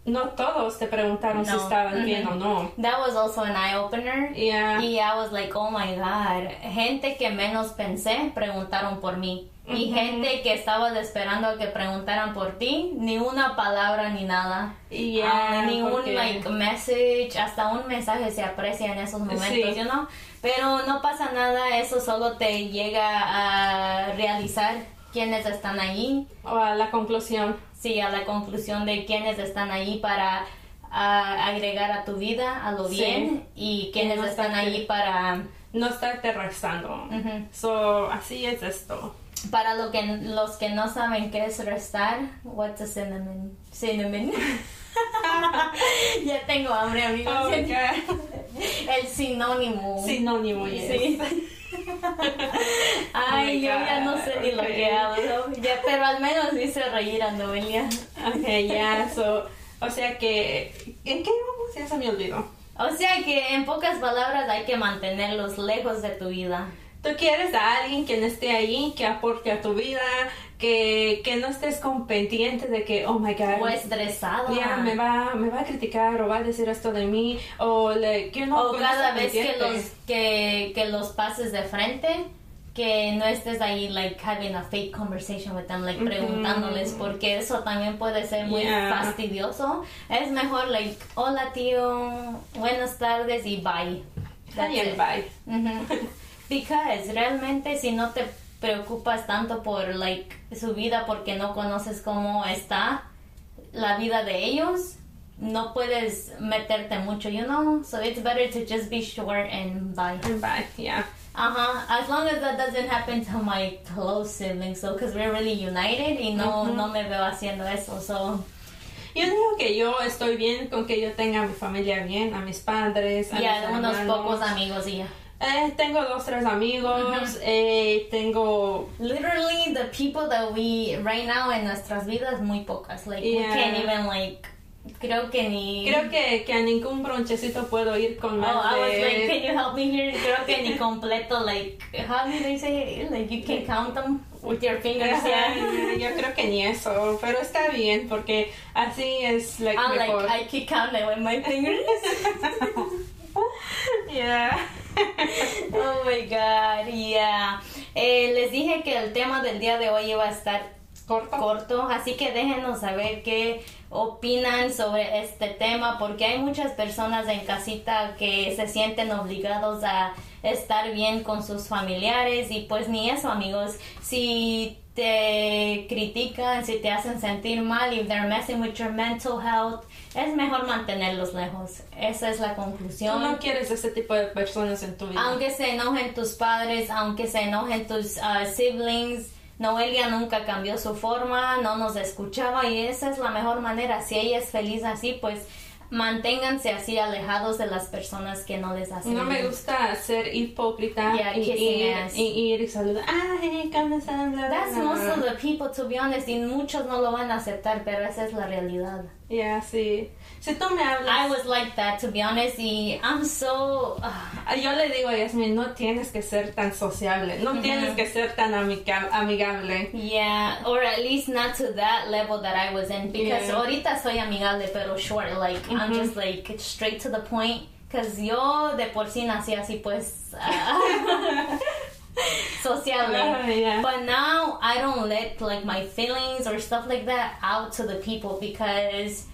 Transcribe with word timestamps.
no 0.07 0.31
todos 0.31 0.79
te 0.79 0.87
preguntaron 0.87 1.45
si 1.45 1.53
No. 1.53 1.59
estaban 1.59 2.05
bien 2.05 2.27
o 2.27 2.35
no. 2.35 2.71
That 2.81 2.99
was 3.01 3.15
also 3.17 3.43
an 3.43 3.55
eye 3.57 3.77
opener. 3.77 4.33
Yeah. 4.35 4.81
Y 4.81 4.99
I 4.99 5.15
was 5.17 5.33
like, 5.33 5.53
oh 5.55 5.71
my 5.71 5.95
god. 5.97 6.51
Gente 6.73 7.17
que 7.17 7.31
menos 7.31 7.73
pensé 7.73 8.31
preguntaron 8.35 9.01
por 9.01 9.17
mí. 9.17 9.51
Y 9.69 9.91
gente 9.93 10.43
que 10.43 10.55
estabas 10.55 10.97
esperando 10.97 11.49
a 11.49 11.59
que 11.59 11.67
preguntaran 11.67 12.33
por 12.35 12.53
ti, 12.57 12.93
ni 12.97 13.19
una 13.19 13.57
palabra 13.57 14.11
ni 14.11 14.23
nada. 14.23 14.75
Y 14.91 15.21
Ah, 15.23 15.51
ya, 15.55 15.63
ni 15.67 15.83
un 15.83 16.15
like 16.15 16.49
message, 16.49 17.37
hasta 17.37 17.67
un 17.67 17.85
mensaje 17.89 18.31
se 18.31 18.45
aprecia 18.45 18.93
en 18.93 18.99
esos 18.99 19.19
momentos, 19.19 19.49
Sí. 19.49 19.63
you 19.75 19.83
know? 19.83 20.07
Pero 20.41 20.87
no 20.87 21.03
pasa 21.03 21.33
nada, 21.33 21.79
eso 21.79 22.01
solo 22.01 22.37
te 22.37 22.69
llega 22.69 23.09
a 23.25 24.13
realizar 24.13 24.77
quiénes 25.17 25.47
están 25.47 25.81
ahí, 25.81 26.27
o 26.45 26.57
a 26.57 26.75
la 26.75 26.91
conclusión. 26.91 27.57
sí, 27.73 28.01
a 28.01 28.11
la 28.11 28.27
conclusión 28.27 28.85
de 28.85 29.07
quiénes 29.07 29.39
están 29.39 29.71
ahí 29.71 29.99
para 29.99 30.45
ah, 30.91 31.47
agregar 31.47 31.91
a 31.91 32.05
tu 32.05 32.17
vida 32.17 32.67
a 32.67 32.73
lo 32.73 32.87
Sí. 32.91 32.97
bien 32.97 33.47
y 33.55 33.89
quiénes 33.95 34.19
no 34.19 34.27
están 34.27 34.55
ahí 34.55 34.85
para 34.87 35.43
No 35.73 35.87
estarte 35.89 36.33
restando. 36.33 37.05
Ujú. 37.11 37.47
So, 37.51 38.11
así 38.11 38.45
es 38.45 38.63
esto. 38.63 39.15
para 39.51 39.75
lo 39.75 39.91
que 39.91 40.03
los 40.03 40.53
que 40.59 40.69
no 40.71 40.93
saben 40.93 41.31
qué 41.31 41.47
es 41.47 41.65
restar. 41.65 42.19
What's 42.45 42.83
a 42.83 42.87
cinnamon? 42.87 43.57
Cinnamon. 43.73 44.33
ya 46.27 46.41
tengo 46.47 46.75
hambre, 46.75 47.05
amigos. 47.05 47.35
Oh. 47.39 47.49
El 47.51 49.07
sinónimo. 49.07 50.03
Sinónimo, 50.05 50.67
yes. 50.69 50.89
Sí. 50.91 51.19
Ay, 53.13 53.59
Oh 53.59 53.61
yo 53.61 53.87
ya 53.87 54.01
no 54.01 54.19
sé 54.19 54.41
ni 54.41 54.53
lo 54.53 54.63
que 54.63 54.91
hablo. 54.91 55.53
Ya, 55.61 55.81
pero 55.85 56.05
al 56.05 56.21
menos 56.21 56.53
hice 56.55 56.83
reír 56.91 57.23
a 57.23 57.33
Noelia. 57.33 57.89
Ok, 58.27 58.47
ya, 58.69 59.09
so, 59.15 59.47
o 59.81 59.91
sea 59.91 60.19
que, 60.19 60.73
¿en 61.05 61.23
qué 61.23 61.31
íbamos? 61.31 61.75
Ya 61.75 61.87
se 61.87 61.97
me 61.97 62.09
olvidó. 62.09 62.47
O 62.79 62.91
sea 62.91 63.23
que 63.25 63.55
en 63.55 63.65
pocas 63.65 63.99
palabras 63.99 64.49
hay 64.49 64.65
que 64.65 64.77
mantenerlos 64.77 65.59
lejos 65.59 66.03
de 66.03 66.11
tu 66.11 66.29
vida. 66.29 66.69
Tú 67.03 67.11
quieres 67.17 67.55
a 67.55 67.79
alguien 67.79 68.05
quien 68.05 68.25
esté 68.25 68.51
ahí, 68.51 68.93
que 68.97 69.07
aporte 69.07 69.53
a 69.53 69.63
tu 69.63 69.75
vida, 69.75 70.01
que, 70.59 71.21
que 71.25 71.37
no 71.37 71.49
estés 71.49 71.79
con 71.79 72.07
pendiente 72.07 72.67
de 72.69 72.85
que, 72.85 73.07
oh 73.07 73.19
my 73.19 73.35
god, 73.35 73.61
O 73.61 73.69
estresado. 73.69 74.55
ya 74.57 74.77
me 74.79 74.95
va, 74.95 75.35
me 75.35 75.51
va 75.51 75.61
a 75.61 75.65
criticar 75.65 76.21
o 76.23 76.29
va 76.29 76.39
a 76.39 76.43
decir 76.43 76.69
esto 76.69 76.93
de 76.93 77.07
mí, 77.07 77.39
o 77.59 77.93
le, 77.93 78.31
que 78.31 78.47
no, 78.47 78.71
o 78.71 78.77
cada 78.77 79.13
vez 79.13 79.33
que 79.33 79.57
los 79.59 79.83
que, 80.07 80.73
que 80.75 80.87
los 80.87 81.09
pases 81.09 81.53
de 81.53 81.63
frente 81.63 82.09
que 82.75 83.13
no 83.13 83.25
estés 83.25 83.63
ahí 83.63 83.89
like 83.89 84.19
having 84.23 84.55
a 84.55 84.63
fake 84.63 84.93
conversation 84.95 85.57
with 85.57 85.65
them 85.65 85.83
like 85.83 85.99
preguntándoles 86.05 86.93
porque 86.93 87.39
eso 87.39 87.61
también 87.61 87.97
puede 87.97 88.27
ser 88.27 88.45
muy 88.47 88.61
Yeah. 88.65 88.91
fastidioso 89.03 89.83
es 90.11 90.31
mejor 90.31 90.69
like 90.69 90.95
hola 91.15 91.55
tío 91.55 92.39
buenas 92.55 92.99
tardes 92.99 93.47
y 93.47 93.57
bye 93.63 94.03
That's 94.55 94.95
bye. 94.95 95.25
Ujú. 95.47 96.07
Because 96.51 97.13
realmente 97.15 97.79
si 97.79 97.93
no 97.93 98.11
te 98.11 98.27
preocupas 98.61 99.27
tanto 99.27 99.63
por 99.63 99.95
like 99.95 100.35
su 100.55 100.75
vida 100.75 101.05
porque 101.07 101.37
no 101.37 101.55
conoces 101.55 102.03
cómo 102.03 102.45
está 102.45 103.03
la 103.73 103.99
vida 103.99 104.25
de 104.25 104.45
ellos, 104.45 104.97
no 105.39 105.75
puedes 105.75 106.33
meterte 106.41 106.99
mucho, 106.99 107.29
you 107.29 107.45
know? 107.45 107.83
So 107.83 108.01
it's 108.01 108.21
better 108.21 108.49
to 108.51 108.65
just 108.65 108.89
be 108.89 109.03
short 109.03 109.49
and 109.51 109.95
bye. 109.95 110.19
Bye, 110.41 110.67
yeah. 110.77 111.05
Uh-huh. 111.35 111.83
As 111.89 112.09
long 112.09 112.27
as 112.27 112.41
that 112.41 112.57
doesn't 112.57 112.89
happen 112.89 113.23
to 113.27 113.39
my 113.39 113.79
close 113.85 114.35
siblings, 114.35 114.81
so 114.81 114.95
because 114.95 115.15
we're 115.15 115.31
really 115.31 115.53
united 115.53 116.19
y 116.19 116.35
no, 116.35 116.65
no 116.73 116.89
me 116.89 117.03
veo 117.03 117.25
haciendo 117.25 117.65
eso, 117.67 118.01
so 118.01 118.43
Yo 119.17 119.25
digo 119.25 119.57
que 119.57 119.75
yo 119.75 119.99
estoy 120.01 120.37
bien 120.37 120.69
con 120.69 120.87
que 120.87 121.01
yo 121.01 121.13
tenga 121.13 121.43
a 121.43 121.47
mi 121.47 121.55
familia 121.55 122.05
bien, 122.05 122.35
a 122.35 122.41
mis 122.41 122.59
padres, 122.59 123.33
a 123.33 123.41
ya 123.41 123.69
mis 123.69 123.79
unos 123.79 123.97
pocos 124.07 124.43
amigos 124.43 124.87
y 124.87 124.99
ya. 124.99 125.07
Eh, 125.39 125.73
tengo 125.77 126.03
dos, 126.03 126.25
tres 126.25 126.45
amigos, 126.47 127.39
eh, 127.43 128.09
tengo... 128.11 128.89
Literally, 128.99 129.75
the 129.75 129.85
people 129.93 130.29
that 130.29 130.53
we 130.55 130.97
right 131.03 131.27
now 131.27 131.51
en 131.51 131.65
nuestras 131.65 132.07
vidas 132.07 132.41
muy 132.41 132.61
pocas. 132.65 133.07
Like 133.07 133.23
we 133.23 133.43
can't 133.43 133.77
even 133.77 134.07
like. 134.07 134.47
Creo 135.01 135.31
que 135.31 135.49
ni. 135.49 135.85
Creo 135.85 136.09
que, 136.09 136.45
que 136.45 136.53
a 136.53 136.63
ningún 136.63 137.03
bronchecito 137.03 137.69
puedo 137.69 137.99
ir 137.99 138.17
con 138.19 138.35
Oh, 138.35 138.41
más 138.41 138.73
I 138.73 138.79
was 138.79 138.99
like, 139.03 139.27
can 139.27 139.43
you 139.43 139.59
help 139.59 139.75
me 139.75 139.91
here? 139.91 140.13
Creo 140.13 140.47
que 140.47 140.63
ni 140.63 140.75
completo. 140.79 141.45
Like, 141.45 141.83
how 142.09 142.25
do 142.25 142.39
they 142.39 142.57
say? 142.57 143.01
it? 143.01 143.11
Like 143.11 143.31
you 143.31 143.43
can 143.43 143.67
count 143.67 143.95
them 143.95 144.25
with 144.43 144.63
your 144.63 144.79
fingers. 144.79 145.23
Yeah. 145.25 145.97
yo 145.99 146.15
creo 146.17 146.35
que 146.35 146.47
ni 146.49 146.63
eso, 146.65 147.19
pero 147.21 147.41
está 147.41 147.69
bien 147.75 148.09
porque 148.09 148.53
así 148.75 149.25
es 149.25 149.61
like, 149.61 149.77
I'm 149.77 149.97
like. 149.99 150.31
I 150.31 150.45
can 150.45 150.67
count 150.67 150.95
it 150.95 151.05
with 151.07 151.19
my 151.19 151.43
fingers. 151.43 151.85
Yeah. 154.11 154.67
Oh 155.73 156.05
my 156.05 156.23
god, 156.29 156.93
yeah. 156.93 157.61
Eh, 157.95 158.33
les 158.35 158.51
dije 158.51 158.83
que 158.83 158.97
el 158.97 159.13
tema 159.13 159.43
del 159.43 159.59
día 159.59 159.79
de 159.79 159.91
hoy 159.91 160.11
iba 160.11 160.25
a 160.25 160.31
estar 160.31 160.75
Corto. 161.07 161.37
corto, 161.37 161.83
así 161.83 162.15
que 162.15 162.33
déjenos 162.33 162.81
saber 162.81 163.23
qué 163.23 163.65
opinan 163.91 164.73
sobre 164.73 165.21
este 165.21 165.51
tema, 165.51 165.99
porque 166.01 166.25
hay 166.25 166.39
muchas 166.39 166.73
personas 166.73 167.29
en 167.29 167.41
casita 167.47 168.17
que 168.19 168.53
se 168.57 168.67
sienten 168.67 169.13
obligados 169.13 169.85
a 169.85 170.15
estar 170.43 170.93
bien 170.93 171.23
con 171.23 171.45
sus 171.45 171.69
familiares 171.69 172.51
y 172.51 172.63
pues 172.63 172.89
ni 172.89 173.09
eso 173.09 173.31
amigos, 173.31 173.77
si 174.03 174.79
te 174.95 175.87
critican, 175.89 176.67
si 176.67 176.79
te 176.79 176.91
hacen 176.91 177.21
sentir 177.21 177.63
mal, 177.63 177.93
if 177.93 178.09
they're 178.09 178.27
messing 178.27 178.61
with 178.61 178.75
your 178.75 178.91
mental 178.91 179.39
health, 179.39 179.85
es 180.17 180.35
mejor 180.35 180.67
mantenerlos 180.67 181.35
lejos. 181.35 181.83
Esa 181.97 182.31
es 182.31 182.41
la 182.41 182.55
Tú 182.55 182.63
conclusión. 182.63 183.23
no 183.23 183.39
quieres 183.39 183.71
ese 183.71 183.91
tipo 183.91 184.15
de 184.15 184.27
personas 184.29 184.83
en 184.83 184.97
tu 184.97 185.09
vida. 185.09 185.21
Aunque 185.23 185.51
se 185.51 185.75
enojen 185.75 186.15
tus 186.15 186.33
padres, 186.33 186.91
aunque 186.91 187.27
se 187.27 187.41
enojen 187.43 187.87
tus 187.87 188.19
ah, 188.19 188.47
siblings, 188.47 189.29
Noelia 189.59 190.09
nunca 190.09 190.45
cambió 190.45 190.77
su 190.79 190.95
forma, 190.95 191.59
no 191.59 191.77
nos 191.77 191.97
escuchaba 191.97 192.67
y 192.67 192.87
esa 192.87 193.11
es 193.11 193.19
la 193.19 193.31
mejor 193.31 193.61
manera. 193.61 194.03
Si 194.03 194.19
ella 194.19 194.39
es 194.39 194.51
feliz 194.51 194.85
así, 194.85 195.19
pues 195.21 195.47
manténganse 195.91 196.71
así 196.73 196.99
alejados 196.99 197.59
de 197.59 197.67
las 197.67 197.85
personas 197.87 198.45
que 198.45 198.59
no 198.59 198.75
les 198.75 198.91
hacen 198.91 199.15
No 199.15 199.25
me 199.25 199.47
gusta 199.47 199.95
ser 199.95 200.35
hipócrita 200.35 201.15
Yeah, 201.15 201.37
y, 201.37 201.51
ir, 201.51 202.11
y 202.15 202.53
ir 202.53 202.61
y 202.61 202.69
saludar. 202.69 203.05
Ah, 203.09 203.37
hey, 203.41 203.71
That's 203.73 204.77
most 204.77 205.05
of 205.05 205.25
the 205.25 205.37
people, 205.41 205.69
to 205.71 205.89
be 205.89 205.99
honest, 205.99 206.29
y 206.29 206.39
muchos 206.41 206.87
no 206.87 207.01
lo 207.01 207.13
van 207.13 207.31
a 207.31 207.37
aceptar, 207.37 207.83
pero 207.85 208.05
esa 208.05 208.25
es 208.27 208.33
la 208.33 208.47
realidad. 208.47 209.05
Yeah, 209.29 209.61
sí. 209.61 210.09
Si 210.41 210.55
tú 210.55 210.71
me 210.71 210.83
hablas... 210.85 211.09
I 211.09 211.29
was 211.29 211.45
like 211.47 211.75
that, 211.75 211.99
to 212.01 212.13
be 212.13 212.23
honest, 212.23 212.59
y 212.61 213.01
I'm 213.03 213.25
so... 213.25 213.99
Ah, 214.01 214.55
Yo 214.55 214.71
le 214.71 214.89
digo 214.89 215.09
a 215.09 215.17
Yasmin, 215.17 215.53
no 215.57 215.75
tienes 215.75 216.13
que 216.13 216.23
ser 216.23 216.55
tan 216.55 216.73
sociable, 216.73 217.37
no 217.43 217.61
tienes 217.61 217.97
que 217.97 218.07
ser 218.07 218.37
tan 218.37 218.55
amiga- 218.55 219.09
amigable. 219.13 219.91
Yeah, 219.93 220.63
or 220.65 220.81
at 220.81 221.01
least 221.01 221.29
not 221.29 221.57
to 221.57 221.73
that 221.73 222.09
level 222.09 222.41
that 222.43 222.55
I 222.57 222.73
was 222.73 222.89
in 222.91 223.11
because 223.11 223.49
Yeah. 223.49 223.55
ahorita 223.57 224.01
soy 224.01 224.19
amigable 224.21 224.69
pero 224.73 224.97
short, 224.97 225.37
like 225.39 225.61
I'm 225.73 225.93
just 225.93 226.15
like 226.15 226.49
straight 226.59 227.01
to 227.01 227.09
the 227.11 227.21
point 227.21 227.63
because 227.91 228.21
yo 228.21 228.77
de 228.77 228.87
por 228.95 229.07
sí 229.07 229.25
nací 229.27 229.57
así 229.57 229.83
pues 229.83 230.35
ah, 230.39 231.59
sociable. 232.63 233.15
Ah, 233.15 233.47
yeah. 233.47 233.83
But 233.83 234.05
now 234.05 234.59
I 234.63 234.79
don't 234.81 235.09
let 235.09 235.41
like 235.41 235.65
my 235.65 235.85
feelings 235.85 236.47
or 236.47 236.59
stuff 236.59 236.87
like 236.89 237.07
that 237.07 237.35
out 237.43 237.73
to 237.75 237.85
the 237.87 237.97
people 237.97 238.39
because 238.41 239.25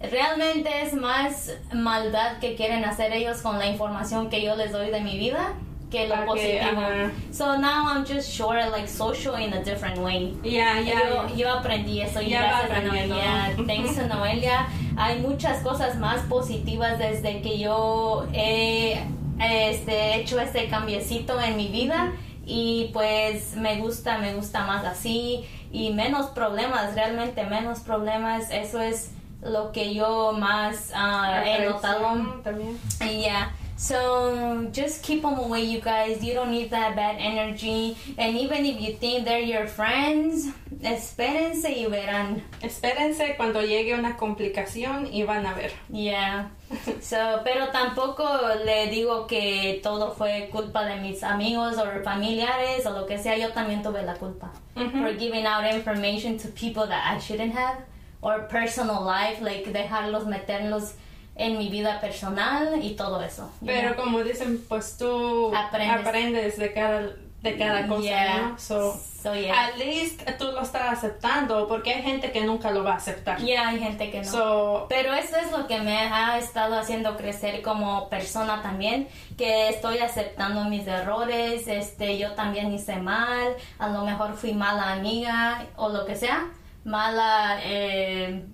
realmente 0.00 0.68
es 0.82 0.92
más 0.94 1.50
maldad 1.72 2.40
que 2.40 2.56
quieren 2.56 2.84
hacer 2.84 3.12
ellos 3.12 3.40
con 3.42 3.58
la 3.58 3.66
información 3.66 4.30
que 4.30 4.42
yo 4.42 4.54
les 4.56 4.72
doy 4.72 4.90
de 4.90 5.00
mi 5.00 5.18
vida 5.18 5.52
que 5.90 6.08
lo 6.08 6.14
Ok, 6.14 6.24
positivo. 6.26 6.80
ajá. 6.80 7.10
So 7.32 7.58
now 7.58 7.86
I'm 7.86 8.04
just 8.06 8.30
short, 8.32 8.56
like 8.72 8.88
social 8.88 9.34
in 9.34 9.52
a 9.52 9.62
different 9.62 9.98
way. 9.98 10.34
Ya, 10.42 10.80
ya. 10.80 11.26
Yo, 11.28 11.34
yo 11.36 11.48
aprendí 11.52 12.00
eso 12.00 12.22
y 12.22 12.32
va 12.32 12.40
gracias 12.40 12.70
a. 12.70 12.80
Noelia, 12.80 13.56
thanks 13.66 13.94
to 13.96 14.06
Noelia, 14.08 14.66
hay 14.96 15.18
muchas 15.20 15.62
cosas 15.62 15.96
más 15.98 16.22
positivas 16.30 16.98
desde 16.98 17.42
que 17.42 17.58
yo 17.58 18.26
he 18.32 19.04
este, 19.40 19.92
he 19.92 20.20
hecho 20.20 20.40
este 20.40 20.68
cambiecito 20.68 21.40
en 21.40 21.56
mi 21.56 21.68
vida 21.68 22.12
y 22.44 22.90
pues 22.92 23.56
me 23.56 23.78
gusta, 23.78 24.18
me 24.18 24.34
gusta 24.34 24.66
más 24.66 24.84
así 24.84 25.44
y 25.72 25.92
menos 25.92 26.26
problemas, 26.26 26.94
realmente 26.94 27.44
menos 27.44 27.80
problemas, 27.80 28.50
eso 28.50 28.80
es 28.80 29.12
lo 29.42 29.72
que 29.72 29.94
yo 29.94 30.32
más 30.32 30.92
uh, 30.94 31.46
he 31.46 31.64
notado. 31.66 32.40
También. 32.42 32.78
Yeah. 33.00 33.52
So 33.76 34.68
just 34.72 35.02
keep 35.02 35.22
them 35.22 35.38
away, 35.38 35.64
you 35.64 35.80
guys. 35.80 36.22
You 36.22 36.34
don't 36.34 36.50
need 36.50 36.70
that 36.70 36.94
bad 36.94 37.16
energy. 37.18 37.96
And 38.16 38.36
even 38.36 38.64
if 38.64 38.80
you 38.80 38.94
think 38.94 39.24
they're 39.24 39.40
your 39.40 39.66
friends, 39.66 40.48
espérense 40.82 41.70
y 41.70 41.86
verán. 41.86 42.42
Espérense 42.60 43.36
cuando 43.36 43.60
llegue 43.60 43.94
una 43.98 44.16
complicación 44.16 45.12
y 45.12 45.24
van 45.24 45.46
a 45.46 45.54
ver. 45.54 45.72
Yeah. 45.90 46.50
So, 47.00 47.40
pero 47.44 47.68
tampoco 47.68 48.24
le 48.64 48.88
digo 48.88 49.26
que 49.26 49.80
todo 49.82 50.12
fue 50.12 50.48
culpa 50.50 50.84
de 50.84 50.96
mis 51.00 51.22
amigos 51.22 51.76
o 51.76 52.02
familiares 52.02 52.86
o 52.86 52.92
lo 52.92 53.06
que 53.06 53.18
sea. 53.18 53.36
Yo 53.36 53.52
también 53.52 53.82
tuve 53.82 54.02
la 54.02 54.14
culpa. 54.14 54.50
For 54.74 55.12
giving 55.18 55.44
out 55.44 55.64
information 55.66 56.38
to 56.38 56.48
people 56.48 56.86
that 56.86 57.14
I 57.14 57.18
shouldn't 57.18 57.52
have. 57.54 57.78
Or 58.22 58.46
personal 58.48 59.02
life, 59.02 59.40
like 59.42 59.70
dejarlos 59.72 60.26
meterlos 60.26 60.94
en 61.34 61.58
mi 61.58 61.68
vida 61.70 62.00
personal 62.00 62.80
y 62.82 62.94
todo 62.94 63.22
eso. 63.22 63.50
Pero 63.64 63.96
como 63.96 64.22
dicen, 64.22 64.62
pues 64.68 64.96
tú 64.98 65.52
Aprendes. 65.54 66.00
aprendes, 66.06 66.58
de 66.58 66.72
cada 66.72 67.02
de 67.42 67.58
cada 67.58 67.88
cosa, 67.88 68.02
Yeah. 68.02 68.38
¿no? 68.50 68.58
So, 68.58 68.92
So, 69.20 69.34
yeah. 69.34 69.66
at 69.66 69.76
least 69.76 70.22
tú 70.38 70.44
lo 70.52 70.60
estás 70.62 70.92
aceptando 70.98 71.66
porque 71.66 71.92
hay 71.94 72.02
gente 72.02 72.30
que 72.30 72.42
nunca 72.42 72.70
lo 72.70 72.84
va 72.84 72.92
a 72.92 72.96
aceptar. 72.96 73.38
Yeah, 73.40 73.66
hay 73.70 73.80
gente 73.80 74.12
que 74.12 74.18
no. 74.18 74.24
So, 74.30 74.86
Pero 74.88 75.12
eso 75.12 75.36
es 75.38 75.50
lo 75.50 75.66
que 75.66 75.80
me 75.80 75.96
ha 75.98 76.38
estado 76.38 76.78
haciendo 76.78 77.16
crecer 77.16 77.60
como 77.62 78.08
persona 78.08 78.62
también, 78.62 79.08
que 79.36 79.68
estoy 79.70 79.98
aceptando 79.98 80.62
mis 80.66 80.86
errores, 80.86 81.66
este, 81.66 82.16
yo 82.16 82.32
también 82.34 82.72
hice 82.72 82.96
mal, 82.96 83.56
a 83.80 83.88
lo 83.88 84.04
mejor 84.04 84.34
fui 84.36 84.52
mala 84.52 84.92
amiga 84.92 85.66
o 85.74 85.88
lo 85.88 86.04
que 86.06 86.14
sea, 86.14 86.46
mala 86.84 87.58
eh, 87.64 88.44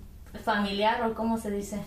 familiar 0.45 1.03
o 1.03 1.14
cómo 1.14 1.37
se 1.39 1.51
dice, 1.51 1.79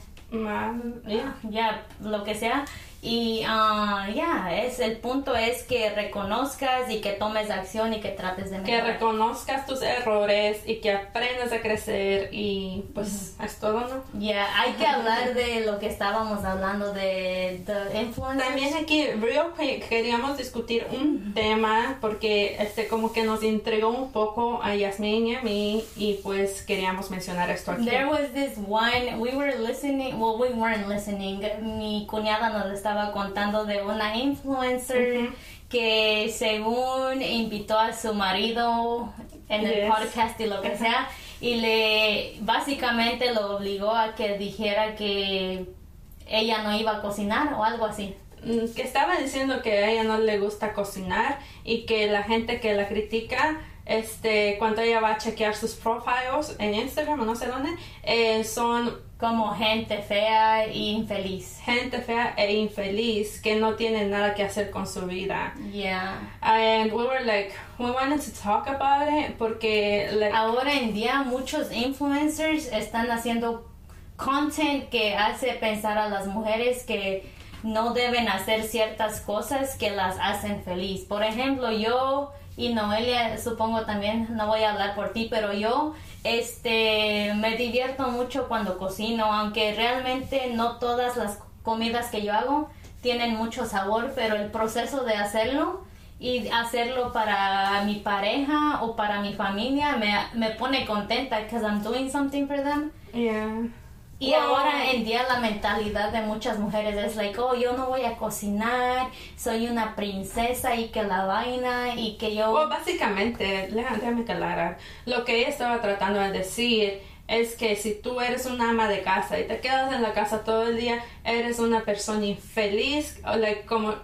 yeah. 1.07 1.35
ya, 1.49 1.85
lo 2.01 2.23
que 2.23 2.35
sea. 2.35 2.65
Y 3.03 3.43
ah, 3.47 4.07
ya, 4.13 4.55
es 4.63 4.79
el 4.79 4.97
punto 4.97 5.35
es 5.35 5.63
que 5.63 5.89
reconozcas 5.89 6.89
y 6.91 7.01
que 7.01 7.13
tomes 7.13 7.49
acción 7.49 7.95
y 7.95 7.99
que 7.99 8.09
trates 8.09 8.51
de 8.51 8.57
que 8.57 8.73
mejorar. 8.73 8.93
reconozcas 8.93 9.65
tus 9.65 9.81
errores 9.81 10.61
y 10.67 10.75
que 10.81 10.91
aprendas 10.91 11.51
a 11.51 11.61
crecer 11.61 12.29
y 12.31 12.83
pues 12.93 13.35
es 13.43 13.57
todo, 13.57 13.81
¿no? 13.81 14.03
Ya, 14.19 14.47
hay 14.59 14.73
que 14.73 14.85
hablar 14.85 15.33
de 15.33 15.61
lo 15.65 15.79
que 15.79 15.87
estábamos 15.87 16.45
hablando 16.45 16.93
de 16.93 17.63
the 17.65 18.01
influencers. 18.01 18.47
También 18.47 18.75
aquí, 18.75 19.07
real 19.19 19.47
quick, 19.57 19.89
queríamos 19.89 20.37
discutir 20.37 20.85
un 20.91 21.33
tema 21.33 21.97
porque 22.01 22.57
este 22.59 22.87
como 22.87 23.11
que 23.11 23.23
nos 23.23 23.41
intrigó 23.41 23.89
un 23.89 24.11
poco 24.11 24.61
a 24.61 24.75
Yasmin 24.75 25.25
y 25.25 25.35
a 25.35 25.41
mí 25.41 25.83
y 25.95 26.19
pues 26.21 26.61
queríamos 26.61 27.09
mencionar 27.09 27.49
esto 27.49 27.71
aquí. 27.71 27.85
There 27.85 28.05
was 28.05 28.31
this 28.33 28.57
one, 28.57 29.17
we 29.17 29.35
were 29.35 29.57
listening, 29.57 30.19
well, 30.19 30.39
we 30.39 30.49
weren't 30.49 30.87
listening. 30.87 31.41
Mi 31.61 32.05
cuñada 32.07 32.49
nos 32.49 32.71
estaba 32.71 32.90
contando 33.11 33.65
de 33.65 33.81
una 33.81 34.15
influencer 34.17 35.29
que 35.69 36.33
según 36.35 37.21
invitó 37.21 37.79
a 37.79 37.93
su 37.93 38.13
marido 38.13 39.13
en 39.47 39.65
el 39.65 39.87
podcast 39.89 40.39
y 40.39 40.47
lo 40.47 40.61
que 40.61 40.77
sea 40.77 41.07
y 41.39 41.55
le 41.55 42.35
básicamente 42.41 43.33
lo 43.33 43.57
obligó 43.57 43.91
a 43.91 44.15
que 44.15 44.37
dijera 44.37 44.95
que 44.95 45.65
ella 46.27 46.61
no 46.63 46.77
iba 46.77 46.97
a 46.97 47.01
cocinar 47.01 47.53
o 47.53 47.63
algo 47.63 47.85
así. 47.85 48.15
Mm, 48.43 48.73
que 48.75 48.81
estaba 48.83 49.17
diciendo 49.17 49.61
que 49.61 49.77
a 49.77 49.89
ella 49.89 50.03
no 50.03 50.17
le 50.17 50.39
gusta 50.39 50.73
cocinar 50.73 51.39
y 51.63 51.85
que 51.85 52.07
la 52.07 52.23
gente 52.23 52.59
que 52.59 52.73
la 52.73 52.87
critica 52.87 53.61
este 53.85 54.55
cuando 54.57 54.81
ella 54.81 54.99
va 54.99 55.13
a 55.13 55.17
chequear 55.17 55.55
sus 55.55 55.73
profiles 55.73 56.55
en 56.59 56.75
Instagram 56.75 57.21
o 57.21 57.25
no 57.25 57.35
sé 57.35 57.47
dónde 57.47 57.69
eh, 58.03 58.43
son 58.43 58.99
Como 59.21 59.53
gente 59.55 60.01
fea 60.01 60.65
e 60.65 60.77
infeliz. 60.93 61.59
gente 61.63 61.99
fea 62.01 62.33
e 62.37 62.53
infeliz 62.57 63.39
que 63.39 63.55
no 63.55 63.75
tienen 63.75 64.09
nada 64.09 64.33
que 64.33 64.43
hacer 64.43 64.71
con 64.71 64.85
su 64.87 65.05
vida 65.05 65.53
Yeah. 65.71 66.17
and 66.41 66.91
we 66.91 67.03
were 67.05 67.23
like 67.23 67.53
we 67.79 67.91
wanted 67.91 68.19
to 68.19 68.31
talk 68.31 68.67
about 68.67 69.07
it 69.13 69.37
porque 69.37 70.09
like, 70.13 70.33
Ahora 70.35 70.73
en 70.73 70.93
día 70.93 71.21
muchos 71.23 71.71
influencers 71.71 72.67
están 72.73 73.09
haciendo 73.11 73.69
content 74.17 74.89
que 74.89 75.15
hace 75.15 75.53
pensar 75.53 75.97
a 75.97 76.09
las 76.09 76.27
mujeres 76.27 76.83
que 76.83 77.23
no 77.63 77.93
deben 77.93 78.27
hacer 78.27 78.63
ciertas 78.63 79.21
cosas 79.21 79.75
que 79.77 79.91
las 79.91 80.17
hacen 80.19 80.63
feliz. 80.63 81.05
Por 81.05 81.21
ejemplo, 81.23 81.71
yo 81.71 82.31
y 82.57 82.73
Noelia, 82.73 83.37
supongo 83.37 83.85
también, 83.85 84.27
no 84.35 84.47
voy 84.47 84.63
a 84.63 84.71
hablar 84.71 84.93
por 84.95 85.13
ti, 85.13 85.27
pero 85.29 85.53
yo 85.53 85.93
este 86.23 87.33
me 87.35 87.55
divierto 87.57 88.07
mucho 88.09 88.47
cuando 88.47 88.77
cocino, 88.77 89.25
aunque 89.25 89.73
realmente 89.75 90.51
no 90.53 90.77
todas 90.77 91.17
las 91.17 91.39
comidas 91.63 92.09
que 92.09 92.23
yo 92.23 92.33
hago 92.33 92.69
tienen 93.01 93.35
mucho 93.35 93.65
sabor, 93.65 94.13
pero 94.15 94.35
el 94.35 94.51
proceso 94.51 95.03
de 95.03 95.15
hacerlo 95.15 95.81
y 96.19 96.47
hacerlo 96.49 97.11
para 97.11 97.81
mi 97.83 97.95
pareja 97.95 98.83
o 98.83 98.95
para 98.95 99.21
mi 99.21 99.33
familia 99.33 99.97
me, 99.97 100.13
me 100.35 100.51
pone 100.51 100.85
contenta 100.85 101.39
because 101.39 101.65
I'm 101.65 101.81
doing 101.81 102.11
something 102.11 102.47
for 102.47 102.57
them. 102.57 102.91
yeah. 103.13 103.63
Y 104.21 104.33
Wow. 104.33 104.39
ahora 104.39 104.91
en 104.91 105.03
día 105.03 105.23
la 105.27 105.39
mentalidad 105.39 106.11
de 106.11 106.21
muchas 106.21 106.59
mujeres 106.59 106.95
es 106.95 107.15
like, 107.15 107.39
oh, 107.39 107.55
yo 107.55 107.73
no 107.73 107.87
voy 107.87 108.05
a 108.05 108.17
cocinar, 108.17 109.07
soy 109.35 109.67
una 109.67 109.95
princesa 109.95 110.75
y 110.75 110.89
que 110.89 111.01
la 111.01 111.25
vaina 111.25 111.95
y 111.95 112.17
que 112.17 112.35
yo... 112.35 112.51
Well, 112.51 112.69
básicamente, 112.69 113.69
déjame 113.71 114.21
aclarar. 114.21 114.77
Lo 115.07 115.25
que 115.25 115.39
ella 115.39 115.47
estaba 115.49 115.81
tratando 115.81 116.19
de 116.19 116.31
decir 116.31 117.01
es 117.27 117.55
que 117.55 117.75
si 117.75 117.95
tú 117.95 118.21
eres 118.21 118.45
una 118.45 118.69
ama 118.69 118.87
de 118.87 119.01
casa 119.01 119.39
y 119.39 119.47
te 119.47 119.59
quedas 119.59 119.91
en 119.91 120.03
la 120.03 120.13
casa 120.13 120.43
todo 120.43 120.67
el 120.67 120.77
día, 120.77 121.03
eres 121.23 121.57
una 121.57 121.81
persona 121.81 122.23
infeliz, 122.23 123.19
o 123.25 123.35
like, 123.37 123.65
como 123.65 123.95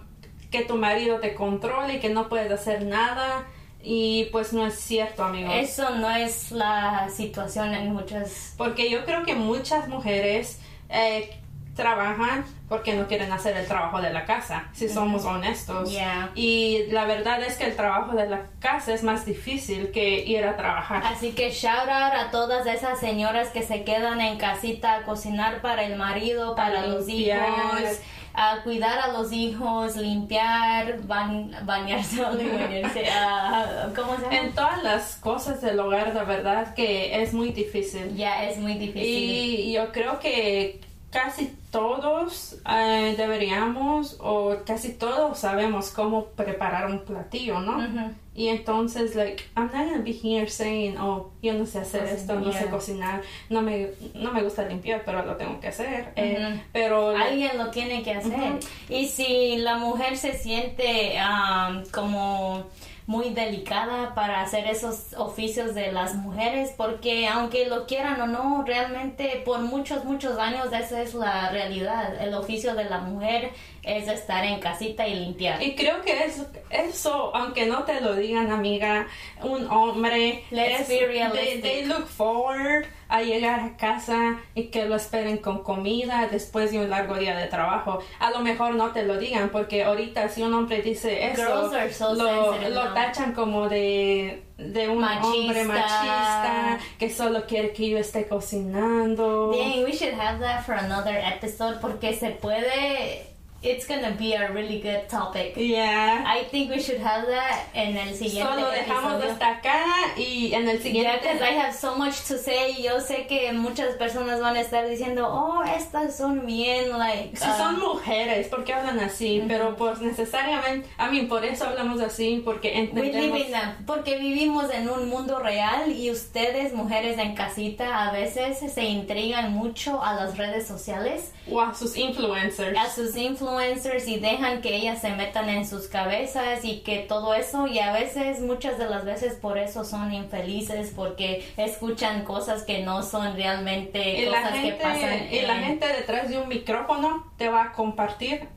que 0.50 0.62
tu 0.64 0.74
marido 0.74 1.20
te 1.20 1.34
controla 1.34 1.92
y 1.94 2.00
que 2.00 2.08
no 2.08 2.28
puedes 2.28 2.50
hacer 2.50 2.84
nada. 2.84 3.46
Y 3.82 4.26
pues 4.32 4.52
no 4.52 4.66
es 4.66 4.74
cierto, 4.74 5.24
amigos. 5.24 5.52
Eso 5.54 5.90
no 5.90 6.10
es 6.10 6.50
la 6.50 7.08
situación 7.10 7.74
en 7.74 7.92
muchas... 7.92 8.54
Porque 8.56 8.90
yo 8.90 9.04
creo 9.04 9.24
que 9.24 9.34
muchas 9.34 9.88
mujeres 9.88 10.60
eh, 10.88 11.38
trabajan 11.78 12.44
porque 12.68 12.94
no 12.94 13.06
quieren 13.06 13.32
hacer 13.32 13.56
el 13.56 13.66
trabajo 13.66 14.02
de 14.02 14.12
la 14.12 14.26
casa, 14.26 14.68
si 14.72 14.88
somos 14.88 15.24
honestos. 15.24 15.90
Yeah. 15.90 16.30
Y 16.34 16.86
la 16.90 17.06
verdad 17.06 17.42
es 17.42 17.56
que 17.56 17.64
el 17.64 17.76
trabajo 17.76 18.14
de 18.14 18.28
la 18.28 18.48
casa 18.58 18.92
es 18.92 19.02
más 19.02 19.24
difícil 19.24 19.90
que 19.90 20.24
ir 20.26 20.44
a 20.44 20.56
trabajar. 20.56 21.02
Así 21.06 21.32
que 21.32 21.50
shout 21.50 21.88
out 21.88 22.12
a 22.14 22.30
todas 22.30 22.66
esas 22.66 23.00
señoras 23.00 23.48
que 23.48 23.62
se 23.62 23.84
quedan 23.84 24.20
en 24.20 24.36
casita 24.36 24.96
a 24.96 25.02
cocinar 25.04 25.62
para 25.62 25.84
el 25.84 25.96
marido, 25.96 26.54
para 26.56 26.82
A 26.82 26.86
los 26.86 27.08
hijos, 27.08 28.00
a 28.40 28.62
cuidar 28.62 28.98
a 29.00 29.08
los 29.12 29.32
hijos, 29.32 29.96
limpiar, 29.96 31.00
ban- 31.02 31.50
bañarse, 31.64 32.22
bañarse, 32.22 33.08
a- 33.10 33.90
¿cómo 33.96 34.16
se 34.16 34.22
llama? 34.22 34.36
En 34.36 34.52
todas 34.54 34.82
las 34.82 35.16
cosas 35.16 35.60
del 35.60 35.78
hogar, 35.80 36.14
la 36.14 36.24
verdad 36.24 36.74
que 36.74 37.20
es 37.22 37.32
muy 37.34 37.50
difícil. 37.52 38.14
Ya 38.16 38.44
es 38.44 38.58
muy 38.58 38.74
difícil. 38.74 39.02
Y 39.02 39.72
yo 39.72 39.90
creo 39.92 40.18
que 40.20 40.80
casi 41.10 41.52
todos 41.70 42.56
eh, 42.70 43.14
deberíamos 43.16 44.16
o 44.20 44.56
casi 44.66 44.92
todos 44.92 45.38
sabemos 45.38 45.90
cómo 45.90 46.26
preparar 46.26 46.86
un 46.90 47.00
platillo, 47.04 47.60
¿no? 47.60 47.78
Ujú. 47.78 48.14
Y 48.38 48.46
entonces, 48.50 49.16
like, 49.16 49.42
I'm 49.56 49.64
not 49.64 49.88
gonna 49.88 50.04
be 50.04 50.12
here 50.12 50.48
saying, 50.48 50.96
oh, 50.96 51.32
yo 51.42 51.54
no 51.54 51.66
sé 51.66 51.80
hacer 51.80 52.04
esto, 52.04 52.38
no 52.38 52.52
sé 52.52 52.66
cocinar, 52.70 53.20
no 53.50 53.62
me, 53.62 53.88
no 54.14 54.32
me 54.32 54.44
gusta 54.44 54.64
limpiar, 54.64 55.02
pero 55.04 55.26
lo 55.26 55.34
tengo 55.34 55.58
que 55.58 55.66
hacer. 55.66 56.12
Eh, 56.14 56.62
pero 56.72 57.16
Alguien 57.16 57.58
lo 57.58 57.72
tiene 57.72 58.04
que 58.04 58.12
hacer. 58.12 58.60
Y 58.88 59.08
si 59.08 59.56
la 59.56 59.78
mujer 59.78 60.16
se 60.16 60.34
siente 60.34 61.18
am, 61.18 61.82
como 61.90 62.62
muy 63.08 63.30
delicada 63.30 64.14
para 64.14 64.42
hacer 64.42 64.66
esos 64.66 65.14
oficios 65.16 65.74
de 65.74 65.90
las 65.92 66.14
mujeres, 66.14 66.74
porque 66.76 67.26
aunque 67.26 67.64
lo 67.66 67.86
quieran 67.86 68.20
o 68.20 68.26
no, 68.26 68.62
realmente 68.66 69.42
por 69.46 69.60
muchos, 69.60 70.04
muchos 70.04 70.38
años 70.38 70.66
esa 70.66 71.00
es 71.00 71.14
la 71.14 71.48
realidad. 71.48 72.20
El 72.22 72.34
oficio 72.34 72.74
de 72.74 72.84
la 72.84 72.98
mujer 72.98 73.50
es 73.82 74.08
estar 74.08 74.44
en 74.44 74.60
casita 74.60 75.08
y 75.08 75.14
limpiar. 75.14 75.62
Y 75.62 75.74
creo 75.74 76.02
que 76.02 76.22
eso, 76.26 76.46
eso, 76.68 77.34
aunque 77.34 77.64
no 77.64 77.84
te 77.84 78.02
lo 78.02 78.14
digan, 78.14 78.52
amiga, 78.52 79.06
un 79.42 79.66
hombre, 79.70 80.44
Let's 80.50 80.80
es- 80.82 80.88
be 80.88 80.98
they, 81.32 81.60
they 81.62 81.86
look 81.86 82.06
forward 82.06 82.84
a 83.08 83.22
llegar 83.22 83.60
a 83.60 83.76
casa 83.76 84.38
y 84.54 84.64
que 84.64 84.84
lo 84.84 84.96
esperen 84.96 85.38
con 85.38 85.62
comida 85.62 86.28
después 86.30 86.70
de 86.72 86.78
un 86.80 86.90
largo 86.90 87.14
día 87.16 87.36
de 87.36 87.46
trabajo. 87.46 88.00
A 88.18 88.30
lo 88.30 88.40
mejor 88.40 88.74
no 88.74 88.92
te 88.92 89.04
lo 89.04 89.18
digan 89.18 89.48
porque 89.50 89.84
ahorita 89.84 90.28
si 90.28 90.42
un 90.42 90.52
hombre 90.54 90.82
dice 90.82 91.30
eso, 91.30 91.42
Girls 91.42 91.74
are 91.74 91.92
so 91.92 92.14
lo, 92.14 92.56
lo 92.68 92.92
tachan 92.94 93.32
como 93.32 93.68
de, 93.68 94.42
de 94.58 94.88
un 94.88 94.98
Machista. 94.98 95.26
hombre 95.28 95.64
machista 95.64 96.78
que 96.98 97.10
solo 97.10 97.46
quiere 97.46 97.72
que 97.72 97.88
yo 97.90 97.98
esté 97.98 98.26
cocinando. 98.28 99.52
Dang, 99.52 99.84
we 99.84 99.92
should 99.92 100.14
have 100.14 100.38
that 100.40 100.64
for 100.64 100.74
another 100.74 101.16
episode 101.16 101.80
porque 101.80 102.12
se 102.14 102.30
puede 102.30 103.26
it's 103.60 103.86
gonna 103.88 104.12
be 104.16 104.34
a 104.34 104.52
really 104.52 104.80
good 104.80 105.08
topic. 105.08 105.54
Yeah. 105.56 106.22
I 106.24 106.44
think 106.44 106.70
we 106.70 106.80
should 106.80 107.00
have 107.00 107.26
that 107.26 107.66
en 107.74 107.96
el 107.96 108.14
siguiente 108.14 108.48
Solo 108.54 108.70
dejamos 108.70 109.14
episodio. 109.14 109.32
hasta 109.32 109.48
acá 109.50 109.84
y 110.16 110.52
en 110.54 110.68
el 110.68 110.76
Yeah, 110.78 110.82
siguiente. 110.82 111.18
because 111.22 111.42
I 111.42 111.54
have 111.58 111.74
so 111.74 111.96
much 111.96 112.22
to 112.28 112.38
say. 112.38 112.74
Yo 112.80 113.00
sé 113.00 113.26
que 113.26 113.52
muchas 113.52 113.96
personas 113.96 114.40
van 114.40 114.56
a 114.56 114.60
estar 114.60 114.88
diciendo, 114.88 115.26
oh, 115.28 115.64
estas 115.64 116.16
son 116.16 116.46
bien, 116.46 116.96
like. 116.96 117.36
Si 117.36 117.48
uh, 117.48 117.56
son 117.56 117.80
mujeres, 117.80 118.46
¿por 118.46 118.62
qué 118.64 118.74
hablan 118.74 119.00
así? 119.00 119.42
Pero 119.48 119.74
pues 119.76 120.00
necesariamente, 120.00 120.88
a 120.96 121.08
mí 121.10 121.22
por 121.22 121.44
eso 121.44 121.66
hablamos 121.66 122.00
así, 122.00 122.40
porque 122.44 122.78
entendemos. 122.78 123.40
porque 123.86 124.18
vivimos 124.18 124.72
en 124.72 124.88
un 124.88 125.08
mundo 125.08 125.40
real 125.40 125.90
y 125.90 126.10
ustedes, 126.12 126.72
mujeres 126.74 127.18
en 127.18 127.34
casita, 127.34 128.08
a 128.08 128.12
veces 128.12 128.58
se 128.72 128.84
intrigan 128.84 129.52
mucho 129.52 130.02
a 130.02 130.14
las 130.14 130.36
redes 130.38 130.66
sociales, 130.66 131.32
O 131.50 131.60
a 131.60 131.74
sus 131.74 131.96
influencers. 131.96 132.76
a 132.76 132.90
sus 132.90 133.16
influencers 133.16 134.06
y 134.08 134.18
dejan 134.18 134.60
que 134.60 134.74
ellas 134.76 135.00
se 135.00 135.10
metan 135.10 135.48
en 135.48 135.66
sus 135.66 135.88
cabezas 135.88 136.64
y 136.64 136.80
que 136.80 136.98
todo 136.98 137.34
eso 137.34 137.66
y 137.66 137.78
a 137.78 137.92
veces, 137.92 138.40
muchas 138.40 138.78
de 138.78 138.88
las 138.88 139.04
veces 139.04 139.34
por 139.34 139.58
eso 139.58 139.84
son 139.84 140.12
infelices 140.12 140.92
porque 140.94 141.46
escuchan 141.56 142.24
cosas 142.24 142.62
que 142.64 142.82
no 142.82 143.02
son 143.02 143.34
realmente 143.36 144.20
y 144.20 144.26
la 144.26 144.42
cosas 144.42 144.58
que 144.62 144.72
pasan. 144.72 145.00
gente, 145.00 145.36
y 145.36 145.46
la 145.46 145.56
en- 145.58 145.64
gente 145.64 145.86
detrás 145.88 146.28
de 146.28 146.38
un 146.38 146.48
micrófono 146.48 147.32
te 147.36 147.48
va 147.48 147.62
a 147.64 147.72
compartir 147.72 148.48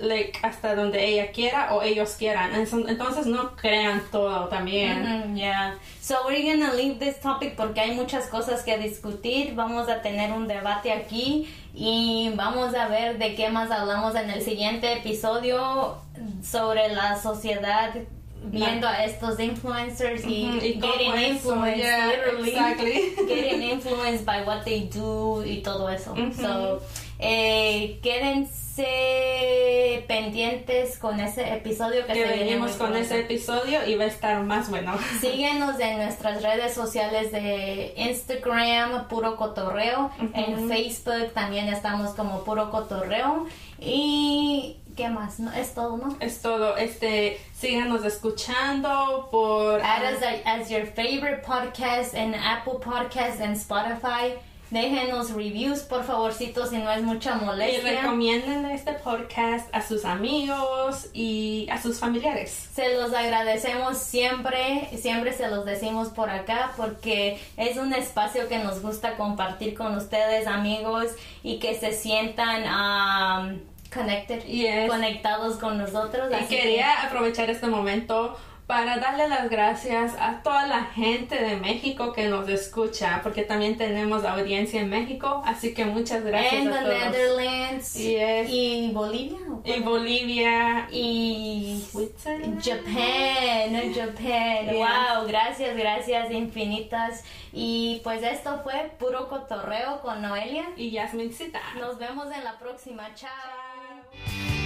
like, 0.00 0.36
hasta 0.42 0.74
donde 0.74 1.04
ella 1.06 1.30
quiera 1.30 1.74
o 1.74 1.82
ellos 1.82 2.16
quieran. 2.18 2.52
Entonces 2.56 3.26
no 3.26 3.54
crean 3.54 4.02
todo 4.10 4.48
también. 4.48 5.02
Mhm, 5.30 5.36
yeah. 5.36 5.78
So 6.00 6.16
we're 6.26 6.42
gonna 6.42 6.72
leave 6.74 6.98
this 6.98 7.20
topic 7.20 7.54
porque 7.54 7.80
hay 7.80 7.92
muchas 7.92 8.26
cosas 8.26 8.62
que 8.64 8.78
discutir. 8.78 9.54
Vamos 9.54 9.88
a 9.88 10.02
tener 10.02 10.32
un 10.32 10.48
debate 10.48 10.90
aquí 10.90 11.54
y 11.74 12.30
vamos 12.36 12.74
a 12.74 12.88
ver 12.88 13.18
de 13.18 13.34
qué 13.34 13.48
más 13.48 13.70
hablamos 13.70 14.14
en 14.14 14.30
el 14.30 14.42
siguiente 14.42 14.92
episodio 14.92 15.96
sobre 16.42 16.88
la 16.94 17.20
sociedad 17.20 17.94
viendo 18.44 18.86
a 18.86 19.04
estos 19.04 19.38
influencers 19.38 20.24
y, 20.26 20.78
getting 20.80 21.16
influenced 21.16 21.78
yeah, 21.78 22.08
literally 22.08 22.50
exactly. 22.50 23.14
getting 23.28 23.62
influenced 23.62 24.24
by 24.24 24.42
what 24.44 24.64
they 24.64 24.88
do 24.92 25.42
y 25.44 25.62
todo 25.62 25.88
eso. 25.88 26.14
So 26.36 26.82
eh, 27.24 28.00
quédense 28.02 30.04
pendientes 30.08 30.98
con 30.98 31.20
ese 31.20 31.54
episodio 31.54 32.04
que, 32.06 32.14
Que 32.14 32.26
se 32.26 32.38
venimos 32.38 32.70
con 32.72 32.88
pronto. 32.88 32.98
ese 32.98 33.20
episodio 33.20 33.86
y 33.86 33.94
va 33.94 34.04
a 34.04 34.08
estar 34.08 34.42
más 34.42 34.70
bueno. 34.70 34.98
Síguenos 35.20 35.78
en 35.78 35.98
nuestras 35.98 36.42
redes 36.42 36.74
sociales 36.74 37.30
de 37.30 37.94
Instagram, 37.96 39.06
Puro 39.08 39.36
Cotorreo. 39.36 40.10
En 40.34 40.68
Facebook 40.68 41.32
también 41.32 41.68
estamos 41.68 42.14
como 42.14 42.42
Puro 42.44 42.70
Cotorreo. 42.70 43.46
Y. 43.78 44.78
¿Qué 44.96 45.08
más? 45.08 45.40
¿No? 45.40 45.50
Es 45.52 45.72
todo, 45.72 45.96
¿no? 45.96 46.16
Es 46.20 46.42
todo. 46.42 46.76
Este, 46.76 47.40
síganos 47.54 48.04
escuchando 48.04 49.28
por 49.30 49.80
Add 49.80 50.16
us 50.16 50.22
as 50.44 50.68
your 50.68 50.86
favorite 50.86 51.42
podcast 51.46 52.14
en 52.14 52.34
Apple 52.34 52.74
Podcasts 52.84 53.40
and 53.40 53.56
Spotify. 53.56 54.34
Déjenos 54.72 55.32
reviews, 55.32 55.80
por 55.80 56.02
favorcito, 56.02 56.64
si 56.66 56.78
no 56.78 56.90
es 56.90 57.02
mucha 57.02 57.36
y 57.40 57.44
molestia. 57.44 58.00
recomienden 58.00 58.64
este 58.70 58.94
podcast 58.94 59.68
a 59.74 59.82
sus 59.82 60.06
amigos 60.06 61.08
y 61.12 61.68
a 61.70 61.80
sus 61.80 62.00
familiares. 62.00 62.70
Se 62.74 62.96
los 62.96 63.12
agradecemos 63.12 63.98
siempre, 63.98 64.88
siempre 64.96 65.34
se 65.34 65.48
los 65.48 65.66
decimos 65.66 66.08
por 66.08 66.30
acá 66.30 66.72
porque 66.78 67.38
es 67.58 67.76
un 67.76 67.92
espacio 67.92 68.48
que 68.48 68.60
nos 68.60 68.80
gusta 68.80 69.16
compartir 69.16 69.74
con 69.74 69.94
ustedes 69.94 70.46
amigos 70.46 71.08
y 71.42 71.58
que 71.58 71.78
se 71.78 71.92
sientan 71.92 72.62
um, 72.64 73.58
connected, 73.92 74.42
Yes. 74.46 74.88
conectados 74.88 75.58
con 75.58 75.76
nosotros. 75.76 76.28
Y 76.30 76.34
así 76.34 76.46
que- 76.46 76.60
quería 76.62 77.02
aprovechar 77.02 77.50
este 77.50 77.66
momento 77.66 78.38
para 78.72 78.96
darle 78.96 79.28
las 79.28 79.50
gracias 79.50 80.14
a 80.18 80.42
toda 80.42 80.66
la 80.66 80.84
gente 80.84 81.34
de 81.38 81.56
México 81.56 82.14
que 82.14 82.26
nos 82.28 82.48
escucha, 82.48 83.20
porque 83.22 83.42
también 83.42 83.76
tenemos 83.76 84.24
audiencia 84.24 84.80
en 84.80 84.88
México, 84.88 85.42
así 85.44 85.74
que 85.74 85.84
muchas 85.84 86.24
gracias 86.24 86.54
And 86.66 86.68
a 86.72 86.78
the 86.78 86.84
todos. 86.86 86.94
Netherlands 87.12 87.94
Yes. 87.94 88.48
y 88.50 88.90
Bolivia 88.94 89.36
¿o 89.50 89.60
Y? 89.62 89.80
Bolivia 89.80 90.88
y 90.90 91.84
Switzerland. 91.92 92.62
Japan, 92.64 93.92
Japan, 93.94 94.70
Yeah. 94.74 95.18
wow, 95.18 95.26
gracias, 95.28 95.76
gracias 95.76 96.30
infinitas. 96.30 97.24
Y 97.52 98.00
pues 98.02 98.22
esto 98.22 98.60
fue 98.64 98.90
puro 98.98 99.28
cotorreo 99.28 100.00
con 100.00 100.22
Noelia. 100.22 100.64
y 100.78 100.90
Yasmincita. 100.92 101.60
Nos 101.78 101.98
vemos 101.98 102.26
en 102.34 102.42
la 102.42 102.58
próxima, 102.58 103.14
chao. 103.14 104.61